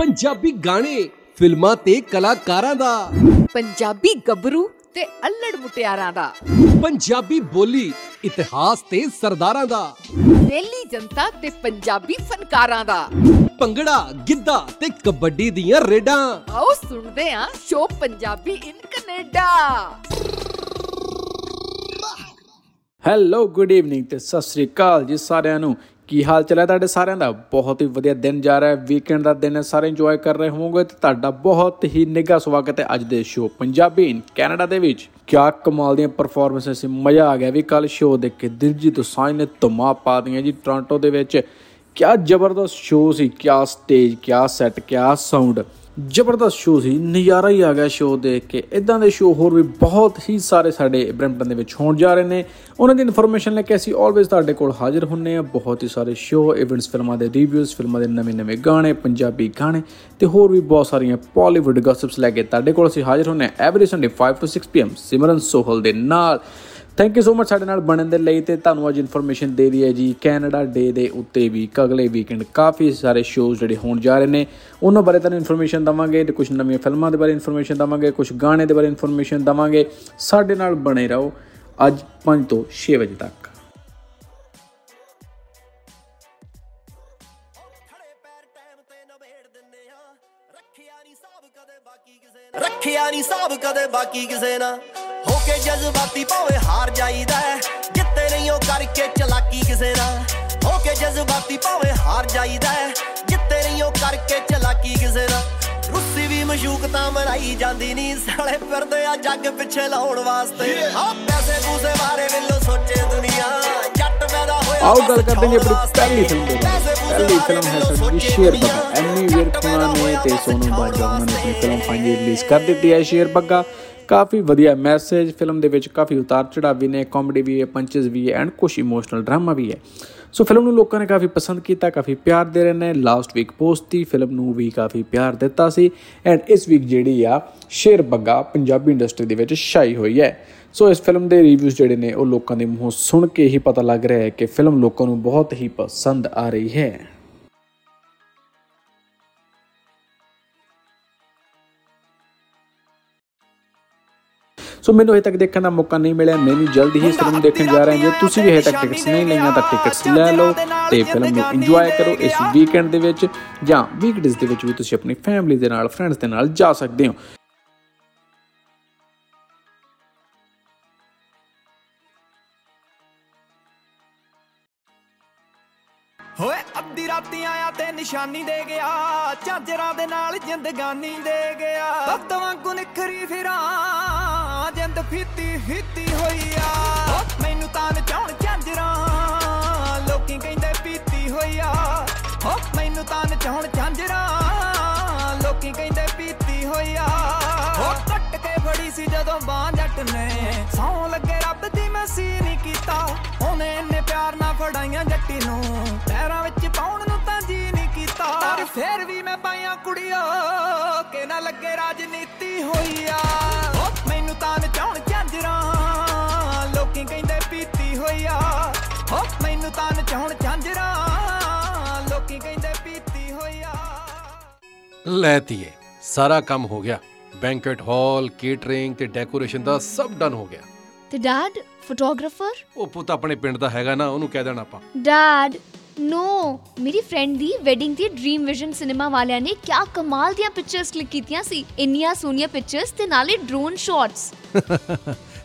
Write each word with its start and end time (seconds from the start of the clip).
ਪੰਜਾਬੀ 0.00 0.50
ਗਾਣੇ 0.52 1.08
ਫਿਲਮਾਂ 1.36 1.76
ਤੇ 1.76 2.00
ਕਲਾਕਾਰਾਂ 2.00 2.74
ਦਾ। 2.74 3.10
ਪੰਜਾਬੀ 3.52 4.14
ਗੱਭਰੂ 4.28 4.70
ਤੇ 4.94 5.04
ਅਲੜ 5.04 5.60
ਮੁਟਿਆਰਾਂ 5.60 6.12
ਦਾ। 6.12 6.24
ਪੰਜਾਬੀ 6.82 7.40
ਬੋਲੀ 7.40 7.92
ਇਤਿਹਾਸ 8.24 8.82
ਤੇ 8.82 9.04
ਸਰਦਾਰਾਂ 9.20 9.66
ਦਾ। 9.66 9.82
ਦਿੱਲੀ 10.14 10.84
ਜਨਤਾ 10.92 11.30
ਤੇ 11.30 11.50
ਪੰਜਾਬੀ 11.50 12.14
ਫਨਕਾਰਾਂ 12.30 12.84
ਦਾ। 12.84 13.08
ਭੰਗੜਾ 13.60 13.98
ਗਿੱਧਾ 14.28 14.58
ਤੇ 14.80 14.88
ਕਬੱਡੀ 15.04 15.50
ਦੀਆਂ 15.50 15.80
ਰੇਡਾਂ। 15.80 16.52
ਆਓ 16.52 16.72
ਸੁਣਦੇ 16.88 17.30
ਆਂ 17.30 17.46
show 17.68 17.86
Punjabi 18.00 18.52
in 18.52 18.80
Canada 18.90 19.46
hello 23.04 23.46
good 23.48 23.72
evening 23.72 24.06
ਤੇ 24.06 24.18
ਸਤਿ 24.18 24.42
ਸ੍ਰੀ 24.42 24.66
ਅਕਾਲ 24.66 25.04
ਜੀ 25.04 25.16
ਸਾਰਿਆਂ 25.16 25.60
ਨੂੰ। 25.60 25.76
ਕੀ 26.10 26.22
ਹਾਲ 26.24 26.42
ਚਾਲ 26.42 26.58
ਹੈ 26.58 26.64
ਤੁਹਾਡੇ 26.66 26.86
ਸਾਰਿਆਂ 26.86 27.16
ਦਾ? 27.16 27.30
ਬਹੁਤ 27.50 27.82
ਹੀ 27.82 27.86
ਵਧੀਆ 27.86 28.12
ਦਿਨ 28.14 28.40
ਜਾ 28.40 28.60
ਰਿਹਾ 28.60 28.70
ਹੈ 28.70 28.76
ਵੀਕਐਂਡ 28.76 29.22
ਦਾ 29.22 29.32
ਦਿਨ 29.34 29.56
ਹੈ, 29.56 29.60
ਸਾਰੇ 29.62 29.88
ਇੰਜੋਏ 29.88 30.16
ਕਰ 30.16 30.36
ਰਹੇ 30.36 30.48
ਹੋਵੋਗੇ 30.48 30.82
ਤੇ 30.84 30.96
ਤੁਹਾਡਾ 31.00 31.30
ਬਹੁਤ 31.30 31.84
ਹੀ 31.84 32.04
ਨਿੱਘਾ 32.06 32.38
ਸਵਾਗਤ 32.38 32.80
ਹੈ 32.80 32.86
ਅੱਜ 32.94 33.02
ਦੇ 33.02 33.22
ਸ਼ੋਅ 33.22 33.48
ਪੰਜਾਬੀ 33.58 34.04
ਇਨ 34.04 34.20
ਕੈਨੇਡਾ 34.34 34.66
ਦੇ 34.66 34.78
ਵਿੱਚ। 34.78 35.08
ਕਿਆ 35.26 35.50
ਕਮਾਲ 35.50 35.96
ਦੀਆਂ 35.96 36.08
ਪਰਫਾਰਮੈਂਸਸ 36.08 36.80
ਸੀ, 36.80 36.86
ਮਜ਼ਾ 36.86 37.28
ਆ 37.28 37.36
ਗਿਆ 37.36 37.50
ਵੀ 37.50 37.62
ਕੱਲ 37.62 37.86
ਸ਼ੋਅ 37.86 38.16
ਦੇਖ 38.18 38.32
ਕੇ, 38.38 38.48
ਦਿਲਜੀਤ 38.48 38.96
ਦੋਸਾਂਝ 38.96 39.36
ਨੇ 39.36 39.46
ਧਮਾ 39.60 39.92
ਪਾ 39.92 40.20
ਦੀਆਂ 40.20 40.42
ਜੀ 40.42 40.52
ਟੋਰਾਂਟੋ 40.52 40.98
ਦੇ 40.98 41.10
ਵਿੱਚ। 41.10 41.40
ਕਿਆ 41.94 42.14
ਜ਼ਬਰਦਸਤ 42.16 42.74
ਸ਼ੋਅ 42.74 43.12
ਸੀ, 43.12 43.28
ਕਿਆ 43.28 43.64
ਸਟੇਜ 43.64 44.14
ਕਿਆ 44.22 44.46
ਸੈੱਟ 44.46 44.80
ਕਿਆ 44.80 45.14
ਸਾਊਂਡ 45.14 45.60
ਜ਼ਬਰਦਸਤ 46.08 46.56
ਸ਼ੋਅ 46.56 46.80
ਸੀ, 46.80 46.98
ਨਜ਼ਾਰਾ 46.98 47.48
ਹੀ 47.48 47.60
ਆ 47.60 47.72
ਗਿਆ 47.72 47.88
ਸ਼ੋਅ 47.88 48.18
ਦੇਖ 48.18 48.46
ਕੇ। 48.46 48.62
ਇਦਾਂ 48.72 48.98
ਦੇ 48.98 49.10
ਸ਼ੋਅ 49.10 49.34
ਹੋਰ 49.34 49.54
ਵੀ 49.54 49.62
ਬਹੁਤ 49.62 50.18
ਹੀ 50.30 50.38
ਸਾਰੇ 50.38 50.70
ਸਾਡੇ 50.70 51.12
ਬ੍ਰੈਂਪਟਨ 51.12 51.48
ਦੇ 51.48 51.54
ਵਿੱਚ 51.54 51.76
ਹੋਣ 51.80 51.96
ਜਾ 51.96 52.14
ਰਹੇ 52.14 52.22
ਨੇ। 52.22 52.44
ਉਹਨਾਂ 52.80 52.94
ਦੀ 52.94 53.02
ਇਨਫੋਰਮੇਸ਼ਨ 53.02 53.54
ਲੈ 53.54 53.62
ਕੇ 53.62 53.74
ਅਸੀਂ 53.74 53.94
ਆਲਵੇਜ਼ 53.94 54.28
ਤੁਹਾਡੇ 54.28 54.52
ਕੋਲ 54.52 54.72
ਹਾਜ਼ਰ 54.80 55.04
ਹੁੰਨੇ 55.04 55.36
ਆ। 55.36 55.42
ਬਹੁਤ 55.42 55.82
ਹੀ 55.82 55.88
ਸਾਰੇ 55.88 56.14
ਸ਼ੋਅ 56.14 56.56
ਇਵੈਂਟਸ 56.56 56.90
ਫਿਲਮਾਂ 56.90 57.18
ਦੇ 57.18 57.30
ਰਿਵਿਊਜ਼ 57.34 57.76
ਫਿਲਮਾਂ 57.76 58.00
ਦੇ 58.00 58.06
ਨਵੇਂ-ਨਵੇਂ 58.06 58.58
ਗਾਣੇ, 58.58 58.92
ਪੰਜਾਬੀ 58.92 59.52
ਗਾਣੇ 59.60 59.82
ਤੇ 60.18 60.26
ਹੋਰ 60.26 60.52
ਵੀ 60.52 60.60
ਬਹੁਤ 60.60 60.86
ਸਾਰੀਆਂ 60.86 61.16
ਬਾਲੀਵੁੱਡ 61.36 61.78
ਗੌਸਿਪਸ 61.78 62.18
ਲੈ 62.18 62.30
ਕੇ 62.30 62.42
ਤੁਹਾਡੇ 62.42 62.72
ਕੋਲ 62.72 62.88
ਅਸੀਂ 62.88 63.02
ਹਾਜ਼ਰ 63.02 63.28
ਹੁੰਨੇ 63.28 63.44
ਆ। 63.44 63.50
ਐਵਰੀ 63.58 63.86
ਸੰਡੇ 63.86 64.08
5 64.08 64.38
ਤੋਂ 64.38 64.48
6 64.48 64.68
ਪੀਐਮ 64.72 64.90
ਸਿਮਰਨ 64.96 65.38
ਸੋਹਲ 65.38 65.82
ਦੇ 65.82 65.92
ਨਾਲ। 65.92 66.40
ਥੈਂਕ 66.96 67.16
ਯੂ 67.16 67.22
ਸੋ 67.22 67.32
ਮਚ 67.34 67.48
ਸਾਡੇ 67.48 67.64
ਨਾਲ 67.64 67.80
ਬਣਨ 67.80 68.08
ਦੇ 68.10 68.18
ਲਈ 68.18 68.40
ਤੇ 68.40 68.56
ਤੁਹਾਨੂੰ 68.56 68.88
ਅੱਜ 68.88 68.98
ਇਨਫੋਰਮੇਸ਼ਨ 68.98 69.54
ਦੇ 69.54 69.68
ਰਹੀ 69.70 69.82
ਹੈ 69.84 69.90
ਜੀ 69.92 70.14
ਕੈਨੇਡਾ 70.20 70.62
ਡੇ 70.64 70.90
ਦੇ 70.92 71.08
ਉੱਤੇ 71.14 71.48
ਵੀ 71.48 71.68
ਅਗਲੇ 71.84 72.06
ਵੀਕਐਂਡ 72.08 72.42
ਕਾਫੀ 72.54 72.90
ਸਾਰੇ 72.92 73.22
ਸ਼ੋਜ਼ 73.22 73.60
ਜਿਹੜੇ 73.60 73.76
ਹੋਣ 73.84 74.00
ਜਾ 74.00 74.18
ਰਹੇ 74.18 74.26
ਨੇ। 74.26 74.46
ਉਹਨਾਂ 74.82 75.02
ਬਾਰੇ 75.02 75.18
ਤੁਹਾਨੂੰ 75.18 75.38
ਇਨਫੋਰਮੇਸ਼ਨ 75.38 75.84
ਦਵਾਂਗੇ 75.84 76.24
ਤੇ 76.24 76.32
ਕੁਝ 76.32 76.50
ਨਵੀਆਂ 76.52 76.78
ਫਿਲਮਾਂ 76.78 77.10
ਦੇ 77.10 77.16
ਬਾਰੇ 77.16 77.32
ਇਨਫੋਰਮੇਸ਼ਨ 77.32 77.76
ਦਵਾਂਗੇ 77.76 78.10
ਕੁਝ 78.10 78.32
ਗਾਣੇ 78.42 78.66
ਦੇ 78.66 78.74
ਬਾਰੇ 78.74 78.86
ਇਨਫੋਰਮੇਸ਼ਨ 78.86 79.44
ਦਵਾਂਗੇ। 79.44 79.84
ਸਾਡੇ 80.18 80.54
ਨਾਲ 80.54 80.74
ਬਣੇ 80.88 81.06
ਰਹੋ 81.08 81.32
ਅੱਜ 81.86 82.02
5 82.26 82.44
ਤੋਂ 82.48 82.64
6 82.78 82.98
ਵਜੇ 83.02 83.14
ਤੱਕ। 83.20 83.48
ਰੱਖਿਆ 92.54 93.10
ਨਹੀਂ 93.10 93.22
ਸਾਬ 93.22 93.52
ਕਦੇ 93.62 93.86
ਬਾਕੀ 93.92 94.26
ਕਿਸੇ 94.26 94.56
ਨਾ 94.58 94.76
ਹੋ 95.28 95.38
ਕੇ 95.46 95.58
ਜਜ਼ਬਾਤੀ 95.64 96.24
ਭਾਵੇਂ 96.24 96.58
ਹਾਰ 96.66 96.90
ਜਾਈਦਾ 96.90 97.36
ਹੈ। 97.36 97.56
ਜਿੱਤੇ 97.94 98.28
ਨਹੀਂ 98.30 98.50
ਉਹ 98.50 98.58
ਕਰਕੇ 98.60 99.06
ਚਲਾਕੀ 99.18 99.60
ਕਿਸੇ 99.60 99.92
ਨਾ 99.96 100.06
ਹੋ 100.64 100.78
ਕੇ 100.84 100.94
ਜਜ਼ਬਾਤੀ 100.94 101.56
ਭਾਵੇਂ 101.64 101.92
ਹਾਰ 101.96 102.26
ਜਾਈਦਾ 102.26 102.68
ਹੈ। 102.68 102.88
ਜਿੱਤੇ 103.28 103.62
ਨਹੀਂ 103.62 103.82
ਉਹ 103.82 103.90
ਕਰਕੇ 103.92 104.40
ਚਲਾਕੀ 104.50 104.94
ਕਿਸੇ 104.94 105.26
ਨਾ 105.30 105.40
ਰੁੱਸੀ 105.92 106.26
ਵੀ 106.26 106.42
ਮਸ਼ੂਕ 106.44 106.86
ਤਾਂ 106.92 107.10
ਮਨਾਈ 107.12 107.54
ਜਾਂਦੀ 107.60 107.92
ਨਹੀਂ 107.94 108.16
ਸਾਲੇ 108.26 108.56
ਫਿਰਦੇ 108.58 109.04
ਆ 109.06 109.14
ਜੱਗ 109.24 109.46
ਪਿੱਛੇ 109.58 109.88
ਲਾਉਣ 109.88 110.18
ਵਾਸਤੇ। 110.24 110.74
ਆ 110.96 111.12
ਪੈਸੇ 111.28 111.60
ਪੂਸੇ 111.66 111.92
ਬਾਰੇ 112.00 112.28
ਵੱਲੋਂ 112.34 112.60
ਸੋਚੇ 112.60 113.02
ਦੁਨੀਆ। 113.14 113.48
ਜੱਟ 113.96 114.24
ਪੈਦਾ 114.32 114.60
ਹੋਇਆ 114.60 114.80
ਆਓ 114.88 115.00
ਗੱਲ 115.08 115.22
ਕਰਦੇ 115.22 115.46
ਹਾਂ 115.46 115.54
ਆਪਣੀ 115.54 115.90
ਪਹਿਲੀ 115.96 116.24
ਫਿਲਮ 116.24 116.46
ਦੇ 116.46 116.56
ਪਹਿਲੀ 117.10 117.38
ਫਿਲਮ 117.46 117.66
ਹੈ 117.66 117.80
ਸਾਡੀ 117.96 118.18
ਸ਼ੇਰ 118.20 118.56
ਬੱਗਾ। 118.56 118.90
ਐਮੀ 118.98 119.26
ਵਿਰਖਣਾ 119.34 119.92
ਨੇ 119.92 120.16
ਤੇ 120.24 120.30
ਸੋਨੂ 120.44 120.74
ਬਾਜਵਾ 120.76 121.18
ਨੇ 121.18 121.32
ਆਪਣੀ 121.34 121.52
ਫਿਲਮ 121.60 121.80
ਫਾਈਨਲੀ 121.86 122.16
ਰਿਲੀਜ਼ 122.16 122.44
ਕਰ 122.44 122.60
ਦਿੱਤੀ 122.66 122.92
ਹੈ 122.92 123.02
ਸ਼ੇਰ 123.10 123.28
ਬੱਗਾ। 123.28 123.62
ਕਾਫੀ 124.10 124.40
ਵਧੀਆ 124.40 124.74
ਮੈਸੇਜ 124.74 125.30
ਫਿਲਮ 125.32 125.60
ਦੇ 125.60 125.68
ਵਿੱਚ 125.68 125.88
ਕਾਫੀ 125.88 126.16
ਉਤਾਰ 126.18 126.44
ਚੜਾਵ 126.44 126.78
ਵੀ 126.78 126.88
ਨੇ 126.88 127.04
ਕਾਮੇਡੀ 127.04 127.42
ਵੀ 127.42 127.60
ਹੈ 127.60 127.66
ਪੰਚਸ 127.66 128.06
ਵੀ 128.06 128.30
ਹੈ 128.30 128.36
ਐਂਡ 128.36 128.50
ਕੁਝ 128.50 128.78
ਇਮੋਸ਼ਨਲ 128.78 129.22
ਡਰਾਮਾ 129.22 129.52
ਵੀ 129.52 129.70
ਹੈ। 129.72 129.76
ਸੋ 130.32 130.44
ਫਿਲਮ 130.44 130.64
ਨੂੰ 130.64 130.74
ਲੋਕਾਂ 130.74 131.00
ਨੇ 131.00 131.06
ਕਾਫੀ 131.06 131.26
ਪਸੰਦ 131.26 131.60
ਕੀਤਾ, 131.60 131.90
ਕਾਫੀ 131.90 132.14
ਪਿਆਰ 132.14 132.46
ਦੇ 132.46 132.64
ਰਹੇ 132.64 132.72
ਨੇ। 132.72 132.92
ਲਾਸਟ 132.94 133.30
ਵੀਕ 133.34 133.52
ਪੋਸਟ 133.58 133.84
ਦੀ 133.90 134.04
ਫਿਲਮ 134.04 134.30
ਨੂੰ 134.30 134.54
ਵੀ 134.54 134.70
ਕਾਫੀ 134.70 135.02
ਪਿਆਰ 135.02 135.34
ਦਿੱਤਾ 135.34 135.68
ਸੀ। 135.68 135.90
ਐਂਡ 136.26 136.40
ਇਸ 136.48 136.68
ਵੀਕ 136.68 136.82
ਜਿਹੜੀ 136.82 137.24
ਆ, 137.24 137.40
ਸ਼ੇਰ 137.70 138.02
ਬੱਗਾ 138.02 138.42
ਪੰਜਾਬੀ 138.42 138.92
ਇੰਡਸਟਰੀ 138.92 139.26
ਦੇ 139.26 139.34
ਵਿੱਚ 139.34 139.54
ਛਾਈ 139.54 139.96
ਹੋਈ 139.96 140.20
ਹੈ। 140.20 140.46
ਸੋ 140.72 140.90
ਇਸ 140.90 141.02
ਫਿਲਮ 141.02 141.28
ਦੇ 141.28 141.42
ਰਿਵਿਊਜ਼ 141.42 141.76
ਜਿਹੜੇ 141.76 141.96
ਨੇ, 141.96 142.12
ਉਹ 142.12 142.26
ਲੋਕਾਂ 142.26 142.56
ਦੇ 142.56 142.64
ਮੂੰਹੋਂ 142.64 142.90
ਸੁਣ 142.90 143.26
ਕੇ 143.26 143.46
ਹੀ 143.46 143.58
ਪਤਾ 143.58 143.82
ਲੱਗ 143.82 144.06
ਰਿਹਾ 144.06 144.20
ਹੈ 144.20 144.28
ਕਿ 144.28 144.46
ਫਿਲਮ 144.46 144.80
ਲੋਕਾਂ 144.80 145.06
ਨੂੰ 145.06 145.22
ਬਹੁਤ 145.22 145.52
ਹੀ 145.52 145.68
ਪਸੰਦ 145.68 146.26
ਆ 146.26 146.48
ਰਹੀ 146.48 146.68
ਹੈ। 146.76 147.19
ਸੋ 154.82 154.92
ਮੈਨੂੰ 154.92 155.14
ਹਜੇ 155.14 155.20
ਤੱਕ 155.22 155.36
ਦੇਖਣ 155.36 155.60
ਦਾ 155.62 155.70
ਮੌਕਾ 155.70 155.98
ਨਹੀਂ 155.98 156.14
ਮਿਲਿਆ, 156.14 156.36
ਮੈਂ 156.36 156.54
ਵੀ 156.54 156.66
ਜਲਦੀ 156.66 157.00
ਹੀ 157.00 157.08
ਇਸ 157.08 157.16
ਫਿਲਮ 157.16 157.32
ਨੂੰ 157.32 157.40
ਦੇਖਣ 157.40 157.66
ਜਾ 157.66 157.84
ਰਿਹਾ 157.86 157.96
ਹਾਂ। 157.96 158.02
ਜੇ 158.02 158.10
ਤੁਸੀਂ 158.20 158.42
ਵੀ 158.42 158.50
ਹਜੇ 158.50 158.60
ਤੱਕ 158.62 158.80
ਟਿਕਟਸ 158.82 159.06
ਨਹੀਂ 159.08 159.26
ਲਈਆਂ 159.26 159.52
ਤਾਂ 159.52 159.62
ਟਿਕਟਸ 159.70 160.06
ਲੈ 160.06 160.30
ਲਓ 160.32 160.52
ਤੇ 160.90 161.02
ਫਿਲਮ 161.02 161.34
ਨੂੰ 161.34 161.44
ਇੰਜੋਏ 161.54 161.90
ਕਰੋ 161.98 162.16
ਇਸ 162.20 162.40
ਵੀਕਐਂਡ 162.54 162.90
ਦੇ 162.90 162.98
ਵਿੱਚ 162.98 163.26
ਜਾਂ 163.64 163.84
ਵੀਕਡੇਜ਼ 163.96 164.38
ਦੇ 164.38 164.46
ਵਿੱਚ 164.46 164.64
ਵੀ 164.64 164.72
ਤੁਸੀਂ 164.72 164.98
ਆਪਣੀ 164.98 165.14
ਫੈਮਿਲੀ 165.26 165.56
ਦੇ 165.58 165.68
ਨਾਲ 165.68 165.88
ਫਰੈਂਡਸ 165.88 166.18
ਦੇ 166.18 166.26
ਨਾਲ 166.26 166.48
ਜਾ 166.48 166.72
ਸਕਦੇ 166.72 167.08
ਹੋ। 167.08 167.14
ਹੋਏ 176.40 176.56
ਅੱਧੀ 176.78 177.06
ਰਾਤੀ 177.08 177.42
ਆਇਆ 177.44 177.58
ਤੇ 177.58 177.59
ਨਿਸ਼ਾਨੀ 177.92 178.42
ਦੇ 178.44 178.64
ਗਿਆ, 178.66 178.88
ਝਾਂਜਰਾਂ 179.46 179.92
ਦੇ 179.94 180.06
ਨਾਲ 180.06 180.38
ਜ਼ਿੰਦਗਾਨੀ 180.38 181.10
ਦੇ 181.24 181.54
ਗਿਆ। 181.58 181.90
ਤਤ 182.06 182.32
ਵਾਂਗੂ 182.32 182.72
ਨਿਖਰੀ 182.72 183.26
ਫਿਰਾਂ, 183.26 184.70
ਜਿੰਦ 184.72 185.00
ਫੀਤੀ 185.10 185.56
ਫੀਤੀ 185.66 186.06
ਹੋਈ 186.12 186.52
ਆ। 186.58 186.68
ਓ 187.10 187.18
ਮੈਨੂੰ 187.42 187.68
ਤਾਂ 187.68 187.90
ਨਚਾਉਣ 187.92 188.32
ਝਾਂਜਰਾਂ, 188.42 190.00
ਲੋਕੀ 190.08 190.38
ਕਹਿੰਦੇ 190.38 190.72
ਪੀਤੀ 190.84 191.30
ਹੋਈ 191.30 191.58
ਆ। 191.58 191.72
ਓ 192.46 192.56
ਮੈਨੂੰ 192.76 193.04
ਤਾਂ 193.04 193.24
ਨਚਾਉਣ 193.26 193.66
ਝਾਂਜਰਾਂ, 193.76 195.36
ਲੋਕੀ 195.42 195.72
ਕਹਿੰਦੇ 195.72 196.06
ਪੀਤੀ 196.18 196.64
ਹੋਈ 196.64 196.94
ਆ। 196.96 197.06
ਓ 197.80 197.92
ਕੱਟ 198.08 198.36
ਕੇ 198.36 198.54
ਫੜੀ 198.66 198.90
ਸੀ 198.90 199.06
ਜਦੋਂ 199.06 199.40
ਬਾਂਹ 199.40 199.72
ਜੱਟ 199.72 199.98
ਨੇ 200.12 200.28
ਸੌ 200.76 201.08
ਲੱਗੇ 201.08 201.40
ਰੱਬ 201.40 201.68
ਦੀ 201.74 201.88
ਮੈਂ 201.88 202.06
ਸੀ 202.06 202.28
ਨਹੀਂ 202.32 202.58
ਕੀਤਾ। 202.58 203.06
ਉਹਨੇ 203.42 203.74
ਇੰਨੇ 203.78 204.00
ਪਿਆਰ 204.00 204.36
ਨਾਲ 204.36 204.54
ਫੜਾਈਆਂ 204.54 205.04
ਜੱਟੀ 205.04 205.40
ਨੂੰ, 205.46 205.62
ਪੈਰਾਂ 206.08 206.42
ਵਿੱਚ 206.44 206.66
ਪਾਉਣ 206.76 207.04
ਨੂੰ 207.08 207.18
ਤਾਂ 207.26 207.40
ਜੀ 207.42 207.70
ਪਰ 208.20 208.64
ਫੇਰ 208.74 209.04
ਵੀ 209.04 209.22
ਮੈਂ 209.22 209.36
ਪਾਈਆਂ 209.38 209.76
ਕੁੜੀਓ 209.76 210.22
ਕਿ 211.12 211.24
ਨਾ 211.26 211.38
ਲੱਗੇ 211.40 211.76
ਰਾਜਨੀਤੀ 211.76 212.62
ਹੋਈ 212.62 213.06
ਆ 213.10 213.18
ਮੈਨੂੰ 214.08 214.34
ਤਾਂ 214.34 214.56
ਨਚਾਉਣ 214.58 214.98
ਝਾਂਜਰਾਂ 215.08 216.66
ਲੋਕੀ 216.74 217.04
ਕਹਿੰਦੇ 217.04 217.38
ਪੀਤੀ 217.50 217.96
ਹੋਈ 217.98 218.24
ਆ 218.26 218.38
ਓ 219.12 219.22
ਮੈਨੂੰ 219.42 219.70
ਤਾਂ 219.70 219.90
ਨਚਾਉਣ 219.92 220.34
ਝਾਂਜਰਾਂ 220.42 222.02
ਲੋਕੀ 222.10 222.38
ਕਹਿੰਦੇ 222.38 222.72
ਪੀਤੀ 222.84 223.30
ਹੋਈ 223.32 223.62
ਆ 223.62 223.74
ਲੈ 225.06 225.38
ਧੀਏ 225.40 225.70
ਸਾਰਾ 226.02 226.40
ਕੰਮ 226.40 226.64
ਹੋ 226.66 226.80
ਗਿਆ। 226.80 226.98
ਬੈਂਕਟ 227.36 227.80
ਹਾਲ 227.88 228.28
ਕੇਟਰਿੰਗ 228.38 228.94
ਤੇ 228.94 229.06
ਡੈਕੋਰੇਸ਼ਨ 229.06 229.62
ਦਾ 229.62 229.78
ਸਭ 229.78 230.10
ਡਨ 230.18 230.34
ਹੋ 230.34 230.44
ਗਿਆ। 230.46 230.60
ਤੇ 231.10 231.18
ਡੈਡ 231.18 231.58
ਫੋਟੋਗ੍ਰਾਫਰ? 231.88 232.64
ਉਹ 232.76 232.86
ਪੁੱਤ 232.86 233.10
ਆਪਣੇ 233.10 233.34
ਪਿੰਡ 233.34 233.56
ਦਾ 233.58 233.70
ਹੈਗਾ 233.70 233.94
ਨਾ 233.94 234.08
ਉਹਨੂੰ 234.08 234.28
ਕਹਿ 234.28 234.44
ਦੇਣਾ 234.44 234.60
ਆਪਾਂ। 234.60 234.80
ਡੈਡ 234.98 235.56
ਨੋ 236.00 236.60
ਮੇਰੀ 236.80 237.00
ਫਰੈਂਡ 237.00 237.38
ਦੀ 237.38 237.52
ਵੈਡਿੰਗ 237.62 237.96
ਤੇ 237.96 238.08
ਡ੍ਰੀਮ 238.08 238.44
ਵਿਜ਼ਨ 238.44 238.72
ਸਿਨੇਮਾ 238.72 239.08
ਵਾਲਿਆਂ 239.08 239.40
ਨੇ 239.40 239.50
ਕਿਆ 239.62 239.84
ਕਮਾਲ 239.84 240.34
ਦੀਆਂ 240.34 240.50
ਪਿਕਚਰਸ 240.50 240.92
ਕਲਿੱਕ 240.92 241.10
ਕੀਤੀਆਂ 241.10 241.42
ਸੀ 241.42 241.64
ਇੰਨੀਆਂ 241.78 242.14
ਸੋਹਣੀਆਂ 242.14 242.48
ਪਿਕਚਰਸ 242.48 242.90
ਤੇ 242.90 243.06
ਨਾਲੇ 243.06 243.36
ਡਰੋਨ 243.36 243.76
ਸ਼ਾਟਸ 243.76 244.34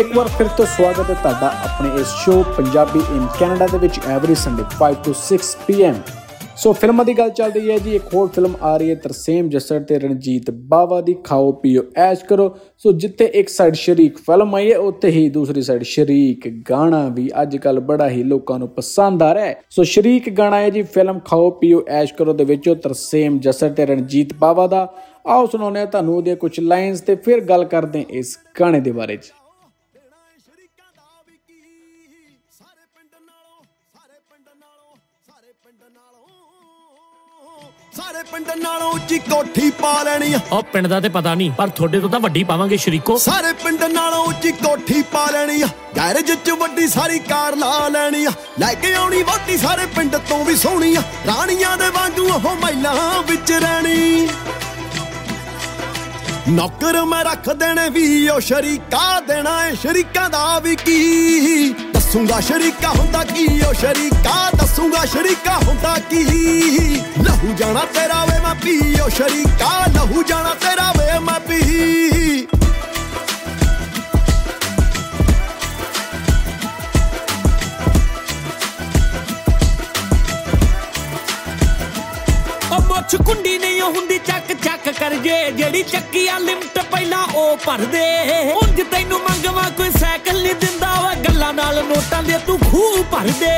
ਇੱਕ 0.00 0.14
ਵਾਰ 0.16 0.28
ਫਿਰ 0.28 0.46
ਤੋਂ 0.56 0.64
ਸਵਾਗਤ 0.66 1.10
ਹੈ 1.10 1.14
ਤੁਹਾਡਾ 1.14 1.46
ਆਪਣੇ 1.64 1.88
ਇਸ 2.00 2.06
ਸ਼ੋਅ 2.24 2.42
ਪੰਜਾਬੀ 2.56 3.00
ਇਨ 3.16 3.26
ਕੈਨੇਡਾ 3.38 3.66
ਦੇ 3.66 3.78
ਵਿੱਚ 3.78 3.98
ਐਵਰੀ 4.08 4.34
ਸੰਡੇ 4.34 4.62
5 4.76 4.94
ਤੋਂ 5.04 5.12
6 5.22 5.38
ਪੀਐਮ 5.66 5.96
ਸੋ 6.56 6.72
ਫਿਲਮਾਂ 6.72 7.04
ਦੀ 7.04 7.14
ਗੱਲ 7.14 7.30
ਚੱਲ 7.30 7.50
ਰਹੀ 7.52 7.70
ਹੈ 7.70 7.76
ਜੀ, 7.78 7.94
ਇੱਕ 7.96 8.14
ਹੋਰ 8.14 8.28
ਫਿਲਮ 8.28 8.54
ਆ 8.62 8.76
ਰਹੀ 8.76 8.90
ਹੈ 8.90 8.94
ਤਰਸੇਮ 8.94 9.48
ਜੱਸੜ 9.48 9.78
ਤੇ 9.82 9.98
ਰਣਜੀਤ 9.98 10.50
ਬਾਵਾ 10.70 11.00
ਦੀ 11.00 11.14
ਖਾਓ 11.24 11.52
ਪੀਓ, 11.52 11.82
ਐਸ਼ 11.96 12.24
ਕਰੋ। 12.24 12.48
ਸੋ 12.78 12.92
ਜਿੱਥੇ 12.92 13.24
ਇੱਕ 13.34 13.48
ਸਾਈਡ 13.48 13.74
ਸ਼ਰੀਕ 13.74 14.18
ਫਿਲਮ 14.18 14.54
ਆਈ 14.54 14.70
ਹੈ, 14.72 14.78
ਉੱਥੇ 14.78 15.10
ਹੀ 15.10 15.28
ਦੂਸਰੀ 15.28 15.62
ਸਾਈਡ 15.62 15.82
ਸ਼ਰੀਕ 15.82 16.48
ਗਾਣਾ 16.70 17.02
ਵੀ 17.08 17.28
ਅੱਜ 17.42 17.56
ਕੱਲ 17.56 17.80
ਬੜਾ 17.80 18.08
ਹੀ 18.08 18.22
ਲੋਕਾਂ 18.22 18.58
ਨੂੰ 18.58 18.68
ਪਸੰਦ 18.68 19.22
ਆ 19.22 19.32
ਰਿਹਾ 19.34 19.46
ਹੈ। 19.46 19.60
ਸੋ 19.70 19.82
ਸ਼ਰੀਕ 19.82 20.30
ਗਾਣਾ 20.30 20.60
ਹੈ 20.60 20.70
ਜੀ, 20.70 20.82
ਫਿਲਮ 20.82 21.18
ਖਾਓ 21.18 21.50
ਪੀਓ, 21.50 21.82
ਐਸ਼ 21.88 22.14
ਕਰੋ 22.14 22.32
ਦੇ 22.32 22.44
ਵਿੱਚੋਂ 22.44 22.76
ਤਰਸੇਮ 22.76 23.38
ਜੱਸੜ 23.38 23.72
ਤੇ 23.72 23.86
ਰਣਜੀਤ 23.86 24.34
ਬਾਵਾ 24.34 24.66
ਦਾ। 24.66 24.86
ਆਓ 25.26 25.46
ਸੁਣਾਉਂਦੇ 25.46 25.80
ਹਾਂ 25.80 25.86
ਤੁਹਾਨੂੰ 25.86 26.16
ਉਹਦੀਆਂ 26.16 26.36
ਕੁਝ 26.36 26.58
ਲਾਈਨਸ 26.60 27.00
ਤੇ 27.00 27.14
ਫਿਰ 27.14 27.40
ਗੱਲ 27.40 27.64
ਕਰਦੇ 27.64 27.98
ਹਾਂ 27.98 28.18
ਇਸ 28.18 28.38
ਗਾਣੇ 28.60 28.80
ਦੇ 28.80 28.92
ਬਾਰੇ 28.92 29.16
'ਚ। 29.16 29.32
ਪਿੰਡ 38.32 38.50
ਨਾਲੋਂ 38.56 38.90
ਉੱਚੀ 38.92 39.18
ਕੋਠੀ 39.18 39.70
ਪਾ 39.70 40.02
ਲੈਣੀ 40.02 40.32
ਆ। 40.32 40.38
ਉਹ 40.52 40.62
ਪਿੰਡ 40.62 40.86
ਦਾ 40.86 41.00
ਤੇ 41.00 41.08
ਪਤਾ 41.08 41.34
ਨਹੀਂ 41.34 41.50
ਪਰ 41.50 41.68
ਤੁਹਾਡੇ 41.68 42.00
ਤੋਂ 42.00 42.08
ਤਾਂ 42.08 42.20
ਵੱਡੀ 42.20 42.44
ਪਾਵਾਂਗੇ 42.44 42.76
ਸ਼ਰੀਕੋ। 42.76 43.16
ਸਾਰੇ 43.18 43.52
ਪਿੰਡ 43.52 43.82
ਨਾਲੋਂ 43.84 44.24
ਉੱਚੀ 44.24 44.52
ਕੋਠੀ 44.52 45.02
ਪਾ 45.02 45.30
ਲੈਣੀ 45.30 45.62
ਆ। 45.62 45.68
ਗੈਰੇਜ 45.96 46.32
'ਚ 46.32 46.50
ਵੱਡੀ 46.50 46.86
ਸਾਰੀ 46.86 47.18
ਕਾਰ 47.18 47.56
ਲਾ 47.56 47.88
ਲੈਣੀ 47.88 48.24
ਆ। 48.24 48.30
ਲੈ 48.58 48.74
ਕੇ 48.74 48.94
ਆਉਣੀ 48.94 49.22
ਵੋਟੀ 49.22 49.56
ਸਾਰੇ 49.56 49.86
ਪਿੰਡ 49.86 50.16
ਤੋਂ 50.16 50.44
ਵੀ 50.44 50.56
ਸੋਹਣੀ 50.56 50.94
ਆ। 50.94 51.02
ਰਾਣੀਆਂ 51.26 51.76
ਦੇ 51.76 51.90
ਵਾਂਗੂ 51.90 52.28
ਉਹ 52.28 52.56
ਮਹਿਲਾਂ 52.56 53.22
ਵਿੱਚ 53.22 53.52
ਰਹਿਣੀ। 53.52 54.28
ਨੌਕਰ 56.48 57.04
ਮੈਂ 57.04 57.24
ਰੱਖ 57.24 57.50
ਦੇਣੇ 57.50 57.88
ਵੀ 57.90 58.28
ਉਹ 58.28 58.40
ਸ਼ਰੀਕਾ 58.40 59.20
ਦੇਣਾ 59.20 59.66
ਏ। 59.66 59.74
ਸ਼ਰੀਕਾਂ 59.74 60.30
ਦਾ 60.30 60.58
ਵੀ 60.58 60.76
ਕੀ? 60.76 61.74
ਦੱਸੂਗਾ 62.10 62.38
ਸ਼ਰੀਕਾ 62.40 62.88
ਹੁੰਦਾ 62.88 63.22
ਕੀ 63.24 63.46
ਉਹ 63.60 63.74
ਸ਼ਰੀਕਾ 63.74 64.50
ਦੱਸੂਗਾ 64.56 65.04
ਸ਼ਰੀਕਾ 65.04 65.56
ਹੁੰਦਾ 65.58 65.94
ਕੀ? 66.10 66.22
ਲਹੂ 67.22 67.52
ਜਾਣਾ 67.58 67.84
ਤੇਰਾ 67.94 68.24
ਵੇ 68.24 68.38
ਮੈਂ 68.42 68.54
ਪੀ 68.54 69.00
ਉਹ 69.00 69.10
ਸ਼ਰੀਕਾ 69.10 69.70
ਲਹੂ 69.94 70.22
ਜਾਣਾ 70.22 70.54
ਤੇਰਾ 70.54 70.90
ਵੇ 70.98 71.18
ਮੈਂ 71.18 71.38
ਪੀ। 71.40 72.46
ਉਹ 83.00 83.02
ਮੁੱਛ 83.02 83.14
ਕੁੰਡੀ 83.26 83.56
ਨਹੀਂ 83.58 83.80
ਉਹ 83.82 83.92
ਹੁੰਦੀ, 83.94 84.18
ਚੱਕ 84.18 84.52
ਚੱਕ 84.64 84.88
ਕਰ 84.98 85.14
ਜੇ 85.24 85.36
ਜਿਹੜੀ 85.50 85.82
ਚੱਕੀ 85.82 86.26
ਆ 86.28 86.38
ਲਿਮਟ 86.38 86.78
ਪਹਿਲਾਂ 86.90 87.22
ਉਹ 87.34 87.56
ਭਰ 87.56 87.84
ਦੇ 87.92 88.02
ਉਂਝ 88.52 88.82
ਤੈਨੂੰ 88.90 89.20
ਮੰਗਵਾ 89.20 89.68
ਕੋਈ 89.76 89.90
ਸਾਈਕਲ 89.90 90.42
ਨਹੀਂ 90.42 90.54
ਦਿੰਦਾ 90.54 90.88
ਵਾ, 91.02 91.14
ਗੱਲਾਂ 91.24 91.52
ਨਾਲ 91.54 91.82
ਨੋਟਾਂ 91.84 92.22
ਦੇ 92.22 92.38
ਤੂੰ 92.46 92.58
ਖੂਹ 92.60 93.02
ਭਰ 93.12 93.30
ਦੇ 93.40 93.56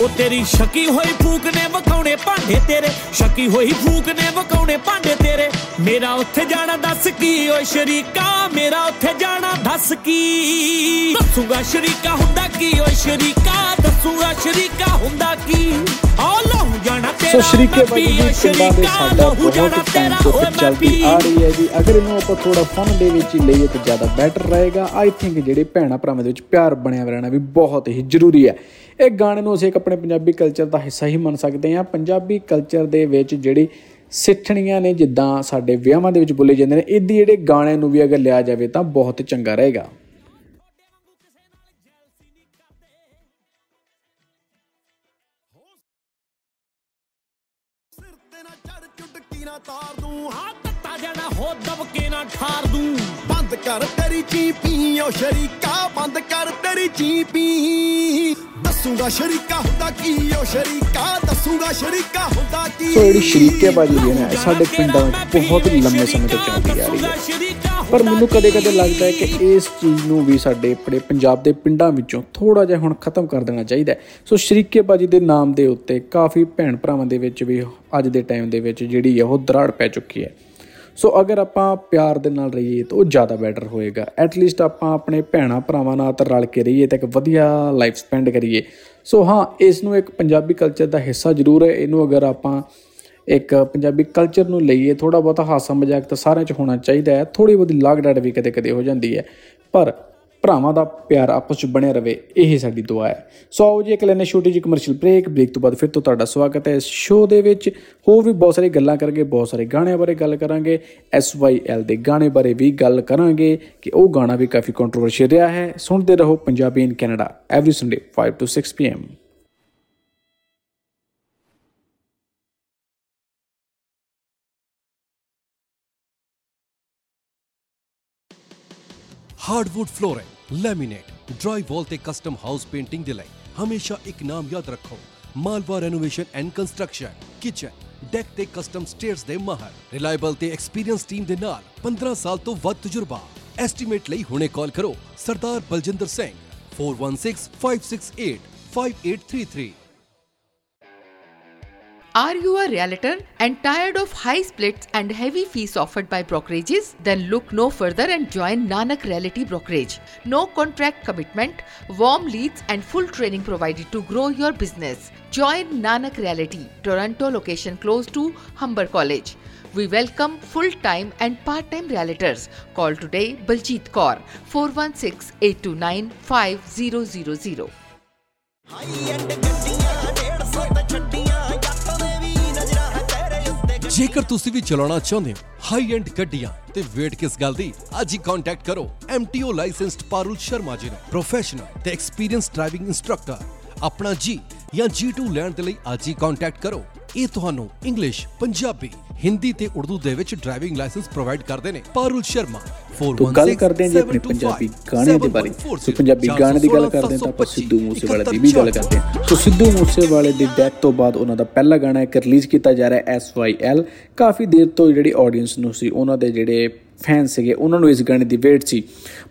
ਉਹ 0.00 0.08
ਤੇਰੀ 0.08 0.42
ਸ਼ਕੀ 0.44 0.86
ਹੋਈ 0.88 1.12
ਫੂਕ 1.22 1.46
ਨੇ 1.56 1.66
ਵਕਾਉਣੇ 1.72 2.14
ਭਾਂਡੇ 2.16 2.60
ਤੇਰੇ। 2.68 2.88
ਸ਼ਕੀ 3.14 3.46
ਹੋਈ 3.48 3.72
ਫੂਕ 3.82 4.08
ਨੇ 4.08 4.28
ਵਕਾਉਣੇ 4.34 4.76
ਭਾਂਡੇ 4.76 5.14
ਤੇਰੇ। 5.14 5.50
ਮੇਰਾ 5.80 6.12
ਉੱਥੇ 6.14 6.44
ਜਾਣਾ 6.44 6.76
ਦੱਸ 6.76 7.08
ਕੀ? 7.20 7.48
ਓਏ 7.48 7.64
ਸ਼ਰੀਕਾ, 7.64 8.48
ਮੇਰਾ 8.54 8.82
ਉੱਥੇ 8.84 9.14
ਜਾਣਾ 9.20 9.52
ਦੱਸ 9.64 9.92
ਕੀ? 10.04 11.14
ਦੱਸੂਗਾ 11.14 11.62
ਸ਼ਰੀਕਾ 11.72 12.14
ਹੁੰਦਾ 12.14 12.48
ਕੀ? 12.58 12.72
ਓਏ 12.80 12.94
ਸ਼ਰੀਕਾ 12.94 13.61
ਦੱਸੂਗਾ 14.02 14.32
ਸ਼ਰੀਕਾ 14.32 14.86
ਹੁੰਦਾ 14.96 15.34
ਕੀ? 15.46 15.72
ਆ 16.20 16.30
ਲਹੂ 16.46 16.78
ਜਾਣਾ 16.84 17.08
ਸੋ 17.12 17.18
ਤੇਰਾ 17.20 17.40
ਸ਼ਰੀਕੇ 17.40 17.76
ਮੈਂ 17.76 17.86
ਬਾਜੀ 17.90 18.06
ਪੀ 18.06 18.12
ਦੀ 18.12 18.16
ਪਿੰਡਾਂ 18.16 18.26
ਦੇ 18.26 18.32
ਸ਼ਰੀਕਾ 18.32 19.08
ਸਾਡਾ 19.08 19.28
ਬਹੁਤ 19.28 19.54
ਟਾਈਮ 19.54 19.84
ਤੇਰਾ 19.92 20.16
ਤੋਂ 20.22 20.32
ਚੱਲਦੀ 20.60 21.02
ਆ 21.02 21.16
ਰਹੀ 21.18 21.42
ਹੈ 21.42 21.50
ਜੀ। 21.50 21.68
ਅਗਰ 21.80 21.96
ਇਹਨੂੰ 21.96 22.16
ਆਪਾਂ 22.16 22.36
ਥੋੜਾ 22.36 22.62
ਫਨ 22.62 22.96
ਦੇ 22.98 23.10
ਵਿੱਚ 23.10 23.34
ਹੀ 23.34 23.40
ਲਈਏ 23.40 23.66
ਤਾਂ 23.66 23.84
ਜ਼ਿਆਦਾ 23.84 24.06
ਬੈਟਰ 24.16 24.48
ਰਹੇਗਾ। 24.50 24.88
ਆਈ 24.94 25.10
ਥਿੰਕ 25.20 25.38
ਜਿਹੜੇ 25.38 25.64
ਭੈਣਾ 25.64 25.96
ਭਰਾਵਾਂ 25.96 26.24
ਦੇ 26.24 26.30
ਵਿੱਚ 26.30 26.42
ਪਿਆਰ 26.50 26.74
ਬਣਿਆ 26.74 27.04
ਰਹਿਣਾ 27.04 27.28
ਵੀ 27.28 27.38
ਬਹੁਤ 27.38 27.88
ਹੀ 27.88 28.02
ਜ਼ਰੂਰੀ 28.02 28.46
ਹੈ। 28.48 28.56
ਇਹ 29.00 29.10
ਗਾਣੇ 29.10 29.42
ਨੂੰ 29.42 29.54
ਅਸੀਂ 29.54 29.68
ਇੱਕ 29.68 29.76
ਆਪਣੇ 29.76 29.96
ਪੰਜਾਬੀ 29.96 30.32
ਕਲਚਰ 30.32 30.66
ਦਾ 30.66 30.78
ਹਿੱਸਾ 30.78 31.06
ਹੀ 31.06 31.16
ਮੰਨ 31.16 31.36
ਸਕਦੇ 31.36 31.74
ਹਾਂ। 31.76 31.84
ਪੰਜਾਬੀ 31.84 32.38
ਕਲਚਰ 32.38 32.86
ਦੇ 32.86 33.06
ਵਿੱਚ 33.06 33.34
ਜਿਹੜੀ 33.34 33.68
ਸਿੱਠਣੀਆਂ 34.12 34.80
ਨੇ 34.80 34.94
ਜਿੱਦਾਂ 34.94 35.42
ਸਾਡੇ 35.42 35.76
ਵਿਆਹਾਂ 35.76 36.12
ਦੇ 36.12 36.20
ਵਿੱਚ 36.20 36.32
ਬੋਲੇ 36.32 36.54
ਜਾਂਦੇ 36.54 36.76
ਨੇ 36.76 36.84
ਇਹਦੀ 36.88 37.16
ਜਿਹੜੇ 37.16 37.36
ਗਾਣੇ 37.48 37.76
ਨੂੰ 37.76 37.90
ਵੀ 37.90 38.04
ਅਗਰ 38.04 38.18
ਲਿਆ 38.18 38.42
ਜਾਵੇ 38.42 38.68
ਤਾਂ 38.68 38.82
ਬਹੁਤ 38.82 39.22
ਚੰਗਾ 39.22 39.54
ਰਹੇਗਾ। 39.54 39.86
ਕਰ 53.64 53.80
ਤੇਰੀ 53.80 54.22
ਚੀਪੀ 54.22 55.00
ਓ 55.00 55.10
ਸ਼ਰੀਕਾ 55.10 55.90
ਬੰਦ 55.96 56.18
ਕਰ 56.18 56.46
ਤੇਰੀ 56.46 56.88
ਚੀਪੀ। 56.88 58.34
ਦੱਸੂਗਾ 58.64 59.08
ਸ਼ਰੀਕਾ 59.08 59.60
ਹੁੰਦਾ 59.60 59.90
ਕੀ 59.90 60.12
ਓ 60.40 60.44
ਸ਼ਰੀਕਾ 60.44 61.18
ਦੱਸੂਗਾ 61.26 61.72
ਸ਼ਰੀਕਾ 61.72 62.26
ਹੁੰਦਾ 62.36 62.68
ਕੀ। 62.78 62.94
ਸੋ 62.94 63.00
ਜਿਹੜੀ 63.00 63.20
ਸ਼ਰੀਕੇ 63.20 63.70
ਬਾਜੀ 63.70 63.98
ਹੈ 63.98 64.20
ਨਾ, 64.20 64.28
ਇਹ 64.28 64.36
ਸਾਡੇ 64.36 64.64
ਪਿੰਡਾਂ 64.76 65.04
ਵਿੱਚ 65.06 65.48
ਬਹੁਤ 65.48 65.66
ਹੀ 65.66 65.80
ਲੰਮੇ 65.80 66.06
ਸਮੇਂ 66.06 66.28
ਤੋਂ 66.28 66.38
ਚੱਲਦੀ 66.38 66.80
ਆ 66.80 66.86
ਰਹੀ 66.86 67.04
ਹੈ। 67.04 67.10
ਪਰ 67.90 68.02
ਮੈਨੂੰ 68.02 68.28
ਕਦੇ-ਕਦੇ 68.28 68.72
ਲੱਗਦਾ 68.72 69.06
ਹੈ 69.06 69.10
ਕਿ 69.10 69.24
ਇਸ 69.40 69.64
ਚੀਜ਼ 69.66 70.06
ਨੂੰ 70.06 70.24
ਵੀ 70.24 70.38
ਸਾਡੇ 70.38 70.72
ਆਪਣੇ 70.72 70.98
ਪੰਜਾਬ 70.98 71.42
ਦੇ 71.42 71.52
ਪਿੰਡਾਂ 71.52 71.92
ਵਿੱਚੋਂ 71.92 72.22
ਥੋੜਾ 72.34 72.64
ਜਿਹਾ 72.64 72.78
ਹੁਣ 72.78 72.94
ਖਤਮ 72.94 73.26
ਕਰ 73.26 73.44
ਦੇਣਾ 73.44 73.62
ਚਾਹੀਦਾ 73.62 73.92
ਹੈ। 73.92 74.00
ਸੋ 74.26 74.36
ਸ਼ਰੀਕੇ 74.36 74.80
ਬਾਜੀ 74.80 75.06
ਦੇ 75.06 75.20
ਨਾਮ 75.20 75.52
ਦੇ 75.52 75.66
ਉੱਤੇ 75.66 76.00
ਕਾਫੀ 76.00 76.44
ਭੈਣ 76.44 76.76
ਭਰਾਵਾਂ 76.76 77.06
ਦੇ 77.06 77.18
ਵਿੱਚ 77.18 77.44
ਵੀ 77.44 77.62
ਅੱਜ 77.98 78.08
ਦੇ 78.08 78.22
ਟਾਈਮ 78.22 78.50
ਦੇ 78.50 78.60
ਵਿੱਚ 78.60 78.84
ਜਿਹੜੀ 78.84 79.18
ਹੈ 79.18 79.24
ਉਹ 79.24 79.38
ਦਰਾੜ 79.38 79.70
ਪੈ 79.70 79.88
ਚੁੱਕੀ 79.88 80.24
ਹੈ। 80.24 80.30
ਸੋ 80.96 81.20
ਅਗਰ 81.20 81.38
ਆਪਾਂ 81.38 81.76
ਪਿਆਰ 81.76 82.18
ਦੇ 82.18 82.30
ਨਾਲ 82.30 82.50
ਰਹੀਏ 82.50 82.82
ਤਾਂ 82.82 82.98
ਉਹ 82.98 83.04
ਜ਼ਿਆਦਾ 83.04 83.36
ਬੈਟਰ 83.36 83.66
ਹੋਏਗਾ। 83.66 84.06
ਐਟ 84.18 84.38
ਲੀਸਟ 84.38 84.62
ਆਪਾਂ 84.62 84.94
ਆਪਣੇ 84.94 85.22
ਭੈਣਾ 85.22 85.60
ਭਰਾਵਾਂ 85.60 85.96
ਨਾਲ 85.96 86.12
ਤਾਂ 86.12 86.26
ਰਲ 86.26 86.46
ਕੇ 86.46 86.64
ਰਹੀਏ 86.64 86.86
ਤਾਂ 86.86 86.98
ਇੱਕ 86.98 87.04
ਵਧੀਆ 87.04 87.70
ਲਾਈਫ 87.70 87.94
ਸਪੈਂਡ 87.96 88.30
ਕਰੀਏ। 88.30 88.62
ਸੋ 89.04 89.24
ਹਾਂ 89.24 89.46
ਇਸ 89.60 89.84
ਨੂੰ 89.84 89.96
ਇੱਕ 89.96 90.10
ਪੰਜਾਬੀ 90.10 90.54
ਕਲਚਰ 90.54 90.86
ਦਾ 90.86 90.98
ਹਿੱਸਾ 90.98 91.32
ਜ਼ਰੂਰ 91.32 91.64
ਹੈ। 91.64 91.72
ਇਹਨੂੰ 91.72 92.04
ਅਗਰ 92.04 92.22
ਆਪਾਂ 92.22 92.62
ਇੱਕ 93.28 93.54
ਪੰਜਾਬੀ 93.54 94.04
ਕਲਚਰ 94.04 94.48
ਨੂੰ 94.48 94.62
ਲਈਏ 94.62 94.94
ਥੋੜਾ 94.94 95.20
ਬਹੁਤਾ 95.20 95.44
ਹਾਸਾ 95.44 95.74
ਮਜ਼ਾਕ 95.74 96.04
ਤਾਂ 96.04 96.16
ਸਾਰਿਆਂ 96.16 96.44
'ਚ 96.44 96.52
ਹੋਣਾ 96.52 96.76
ਚਾਹੀਦਾ 96.76 97.12
ਹੈ। 97.12 97.24
ਥੋੜੀ 97.24 97.56
ਬਹੁਤੀ 97.56 97.80
ਲਾਗ 97.80 97.98
ਡਾਟ 97.98 98.18
ਵੀ 98.18 98.30
ਕਦੇ-ਕਦੇ 98.30 98.70
ਹੋ 98.70 98.82
ਜਾਂਦੀ 98.82 99.18
ਹੈ। 99.18 99.24
ਪਰ 99.72 99.92
ਭਰਾਵਾਂ 100.42 100.72
ਦਾ 100.74 100.84
ਪਿਆਰ 101.08 101.28
ਆਪਸ 101.30 101.56
'ਚ 101.56 101.66
ਬਣਿਆ 101.66 101.92
ਰਵੇ, 101.92 102.16
ਇਹ 102.36 102.58
ਸਾਡੀ 102.58 102.82
ਦੁਆ 102.82 103.08
ਹੈ। 103.08 103.30
ਸੋ 103.52 103.64
ਆਓ 103.64 103.82
ਜੀ, 103.82 103.92
ਇੱਕ 103.92 104.04
ਲੈਨੇ 104.04 104.24
ਛੋਟੀ 104.24 104.50
ਜਿਹੀ 104.50 104.60
ਕਮਰਸ਼ੀਅਲ 104.62 104.96
ਬ੍ਰੇਕ 104.98 105.28
ਬ੍ਰੇਕ 105.28 105.52
ਤੋਂ 105.54 105.62
ਬਾਅਦ 105.62 105.74
ਫਿਰ 105.74 105.88
ਤੋਂ 105.88 106.02
ਤੁਹਾਡਾ 106.02 106.24
ਸਵਾਗਤ 106.24 106.68
ਹੈ 106.68 106.74
ਇਸ 106.74 106.84
ਸ਼ੋਅ 106.84 107.26
ਦੇ 107.28 107.40
ਵਿੱਚ। 107.42 107.68
ਹੋਰ 108.08 108.24
ਵੀ 108.24 108.32
ਬਹੁਤ 108.32 108.54
ਸਾਰੀ 108.54 108.68
ਗੱਲਾਂ 108.68 108.96
ਕਰਾਂਗੇ, 108.96 109.22
ਬਹੁਤ 109.34 109.48
ਸਾਰੇ 109.48 109.64
ਗਾਣਿਆਂ 109.66 109.98
ਬਾਰੇ 109.98 110.14
ਗੱਲ 110.14 110.36
ਕਰਾਂਗੇ 110.36 110.78
SYL 111.20 111.84
ਦੇ 111.84 111.96
ਗਾਣੇ 112.08 112.28
ਬਾਰੇ 112.28 112.54
ਵੀ 112.54 112.70
ਗੱਲ 112.82 113.00
ਕਰਾਂਗੇ 113.00 113.56
ਕਿ 113.82 113.90
ਉਹ 113.94 114.08
ਗਾਣਾ 114.08 114.36
ਵੀ 114.36 114.46
ਕਾਫੀ 114.46 114.72
ਕੰਟਰੋਵਰਸ਼ੀਅਲ 114.76 115.30
ਰਿਹਾ 115.30 115.48
ਹੈ। 115.48 115.72
ਸੁਣਦੇ 115.78 116.16
ਰਹੋ 116.16 116.36
Punjabi 116.36 116.82
in 116.82 116.94
Canada 116.94 117.32
every 117.50 117.72
Sunday 117.72 118.00
5 118.16 118.38
to 118.42 118.52
6 118.52 118.78
pm 118.78 119.10
hardwood 129.48 129.88
flooring 129.88 130.31
laminate 130.52 131.32
drywall 131.70 131.84
ਤੇ 131.84 131.98
ਕਸਟਮ 132.04 132.36
ਹਾਊਸ 132.44 132.66
ਪੇਂਟਿੰਗ 132.66 133.04
ਦੇ 133.04 133.12
ਲਈ 133.12 133.26
ਹਮੇਸ਼ਾ 133.58 133.98
ਇੱਕ 134.06 134.22
ਨਾਮ 134.22 134.48
ਯਾਦ 134.52 134.70
ਰੱਖੋ। 134.70 134.98
Malwa 135.36 135.80
renovation 135.80 136.24
and 136.34 136.50
construction 136.50 137.08
kitchen 137.40 137.68
deck 138.12 138.26
ਤੇ 138.36 138.46
ਕਸਟਮ 138.54 138.84
ਸਟੇਅਰਸ 138.84 139.24
ਦੇ 139.24 139.36
ਮਾਹਰ 139.36 139.72
ਰਿਲਾਇਬਲ 139.92 140.34
ਤੇ 140.34 140.50
ਐਕਸਪੀਰੀਅੰਸ 140.50 141.04
ਟੀਮ 141.04 141.24
ਦੇ 141.24 141.36
ਨਾਲ 141.36 141.62
15 141.84 142.14
ਸਾਲ 142.14 142.38
ਤੋਂ 142.38 142.56
ਵੱਧ 142.62 142.76
ਤਜਰਬਾ। 142.82 143.20
ਐਸਟੀਮੇਟ 143.58 144.10
ਲਈ 144.10 144.24
ਹੁਣੇ 144.30 144.48
ਕਾਲ 144.48 144.70
ਕਰੋ, 144.70 144.96
Sardar 145.18 145.62
Baljinder 145.70 146.06
Singh 146.06 146.32
4165685833 146.76 149.72
Are 152.14 152.36
you 152.36 152.58
a 152.58 152.68
realtor 152.68 153.16
and 153.38 153.56
tired 153.62 153.96
of 153.96 154.12
high 154.12 154.42
splits 154.42 154.86
and 154.92 155.10
heavy 155.10 155.46
fees 155.46 155.78
offered 155.78 156.10
by 156.10 156.22
brokerages? 156.22 156.94
Then 157.02 157.30
look 157.30 157.54
no 157.54 157.70
further 157.70 158.02
and 158.02 158.30
join 158.30 158.68
Nanak 158.68 159.04
Realty 159.04 159.44
Brokerage. 159.46 159.98
No 160.26 160.44
contract 160.44 161.06
commitment, 161.06 161.62
warm 161.96 162.26
leads, 162.26 162.62
and 162.68 162.84
full 162.84 163.06
training 163.08 163.44
provided 163.44 163.90
to 163.92 164.02
grow 164.02 164.28
your 164.28 164.52
business. 164.52 165.10
Join 165.30 165.80
Nanak 165.82 166.18
Realty, 166.18 166.68
Toronto 166.82 167.30
location 167.30 167.78
close 167.78 168.04
to 168.08 168.34
Humber 168.56 168.88
College. 168.88 169.36
We 169.72 169.86
welcome 169.86 170.38
full 170.38 170.70
time 170.82 171.14
and 171.20 171.42
part 171.46 171.70
time 171.70 171.88
realtors. 171.88 172.50
Call 172.74 172.94
today 172.94 173.36
Baljeet 173.36 173.90
Kaur 173.90 174.20
416 174.44 175.32
829 175.40 176.10
5000. 176.20 177.70
ਜੇਕਰ 183.94 184.22
ਤੁਸੀਂ 184.22 184.50
ਵੀ 184.52 184.60
ਚਲਾਉਣਾ 184.60 184.98
ਚਾਹੁੰਦੇ 184.98 185.32
ਹੋ 185.32 185.36
high 185.64 185.92
end 185.94 186.08
ਗੱਡੀਆਂ 186.18 186.50
ਤੇ 186.74 186.82
wait 186.94 187.14
ਕਿਸ 187.14 187.36
ਗੱਲ 187.40 187.54
ਦੀ, 187.54 187.72
ਅੱਜ 188.00 188.12
ਹੀ 188.12 188.18
ਕੰਟੈਕਟ 188.18 188.64
ਕਰੋ 188.66 188.84
MTO 189.16 189.52
ਲਾਇਸੈਂਸਡ 189.54 190.02
ਪਾਰੁਲ 190.10 190.36
ਸ਼ਰਮਾ 190.36 190.76
ਜੀ 190.76 190.88
ਨੂੰ। 190.88 190.96
ਪ੍ਰੋਫੈਸ਼ਨਲ 191.10 191.82
ਤੇ 191.84 191.90
ਐਕਸਪੀਰੀਅੰਸ 191.90 192.50
ਡਰਾਈਵਿੰਗ 192.54 192.86
ਇੰਸਟ੍ਰਕਟਰ 192.86 193.42
ਆਪਣਾ 193.82 194.12
ਜੀ 194.20 194.38
ਜਾਂ 194.74 194.86
G2 194.98 195.28
ਲੈਣ 195.32 195.50
ਦੇ 195.50 195.62
ਲਈ 195.62 195.76
ਅੱਜ 195.92 196.08
ਹੀ 196.08 196.14
ਕੰਟੈਕਟ 196.20 196.62
ਕਰੋ। 196.62 196.82
ਇਹ 197.16 197.26
ਤੁਹਾਨੂੰ 197.28 197.68
ਇੰਗਲਿਸ਼ 197.86 198.26
ਪੰਜਾਬੀ 198.40 198.88
ਹਿੰਦੀ 199.24 199.52
ਤੇ 199.52 199.68
ਉਰਦੂ 199.76 199.98
ਦੇ 199.98 200.14
ਵਿੱਚ 200.14 200.34
ਡਰਾਈਵਿੰਗ 200.34 200.76
ਲਾਇਸੈਂਸ 200.76 201.08
ਪ੍ਰੋਵਾਈਡ 201.08 201.42
ਕਰਦੇ 201.42 201.72
ਨੇ। 201.72 201.82
ਪਾਰੁਲ 201.94 202.22
ਸ਼ਰਮਾ 202.22 202.60
ਤੋ 203.18 203.26
ਗੱਲ 203.26 203.54
ਕਰਦੇ 203.54 203.84
ਹਾਂ 203.84 203.90
ਜੀ 203.90 203.98
ਆਪਣੇ 203.98 204.18
ਪੰਜਾਬੀ 204.18 204.68
ਗਾਣਿਆਂ 204.92 205.18
ਦੇ 205.18 205.28
ਬਾਰੇ। 205.28 205.50
ਸੋ 205.80 205.92
ਪੰਜਾਬੀ 205.92 206.28
ਗਾਣੇ 206.40 206.60
ਦੀ 206.60 206.68
ਗੱਲ 206.68 206.88
ਕਰਦੇ 206.90 207.14
ਹਾਂ 207.14 207.18
ਤਾਂ 207.18 207.28
ਆਪਾਂ 207.28 207.46
ਸਿੱਧੂ 207.46 207.80
ਮੂਸੇਵਾਲੇ 207.80 208.24
ਦੀ 208.30 208.38
ਵੀ 208.38 208.52
ਗੱਲ 208.52 208.70
ਕਰਦੇ 208.70 208.98
ਹਾਂ। 208.98 209.24
ਸੋ। 209.24 209.36
ਸਿੱਧੂ 209.36 209.70
ਮੂਸੇਵਾਲੇ 209.70 210.32
ਦੀ 210.32 210.46
ਡੈਥ 210.56 210.72
ਤੋਂ 210.82 210.92
ਬਾਅਦ 210.92 211.16
ਉਹਨਾਂ 211.16 211.36
ਦਾ 211.36 211.44
ਪਹਿਲਾ 211.44 211.78
ਗਾਣਾ 211.78 212.02
ਇੱਕ 212.02 212.16
ਰਿਲੀਜ਼ 212.16 212.48
ਕੀਤਾ 212.48 212.72
ਜਾ 212.72 212.90
ਰਿਹਾ 212.90 213.16
SYL 213.16 213.84
ਕਾਫੀ 214.16 214.46
ਦੇਰ 214.46 214.66
ਤੋਂ 214.66 214.90
ਜਿਹੜੀ 214.92 215.12
ਆਡੀਅנס 215.16 215.58
ਨੂੰ 215.58 215.74
ਸੀ 215.74 215.90
ਉਹਨਾਂ 215.90 216.18
ਦੇ 216.18 216.30
ਜਿਹੜੇ 216.30 216.68
ਫੈਨ 217.02 217.26
ਸੀਗੇ 217.26 217.52
ਉਹਨਾਂ 217.52 217.80
ਨੂੰ 217.80 217.90
ਇਸ 217.90 218.02
ਗਾਣੇ 218.02 218.24
ਦੀ 218.24 218.36
ਵੇਟ 218.36 218.66
ਸੀ। 218.66 218.82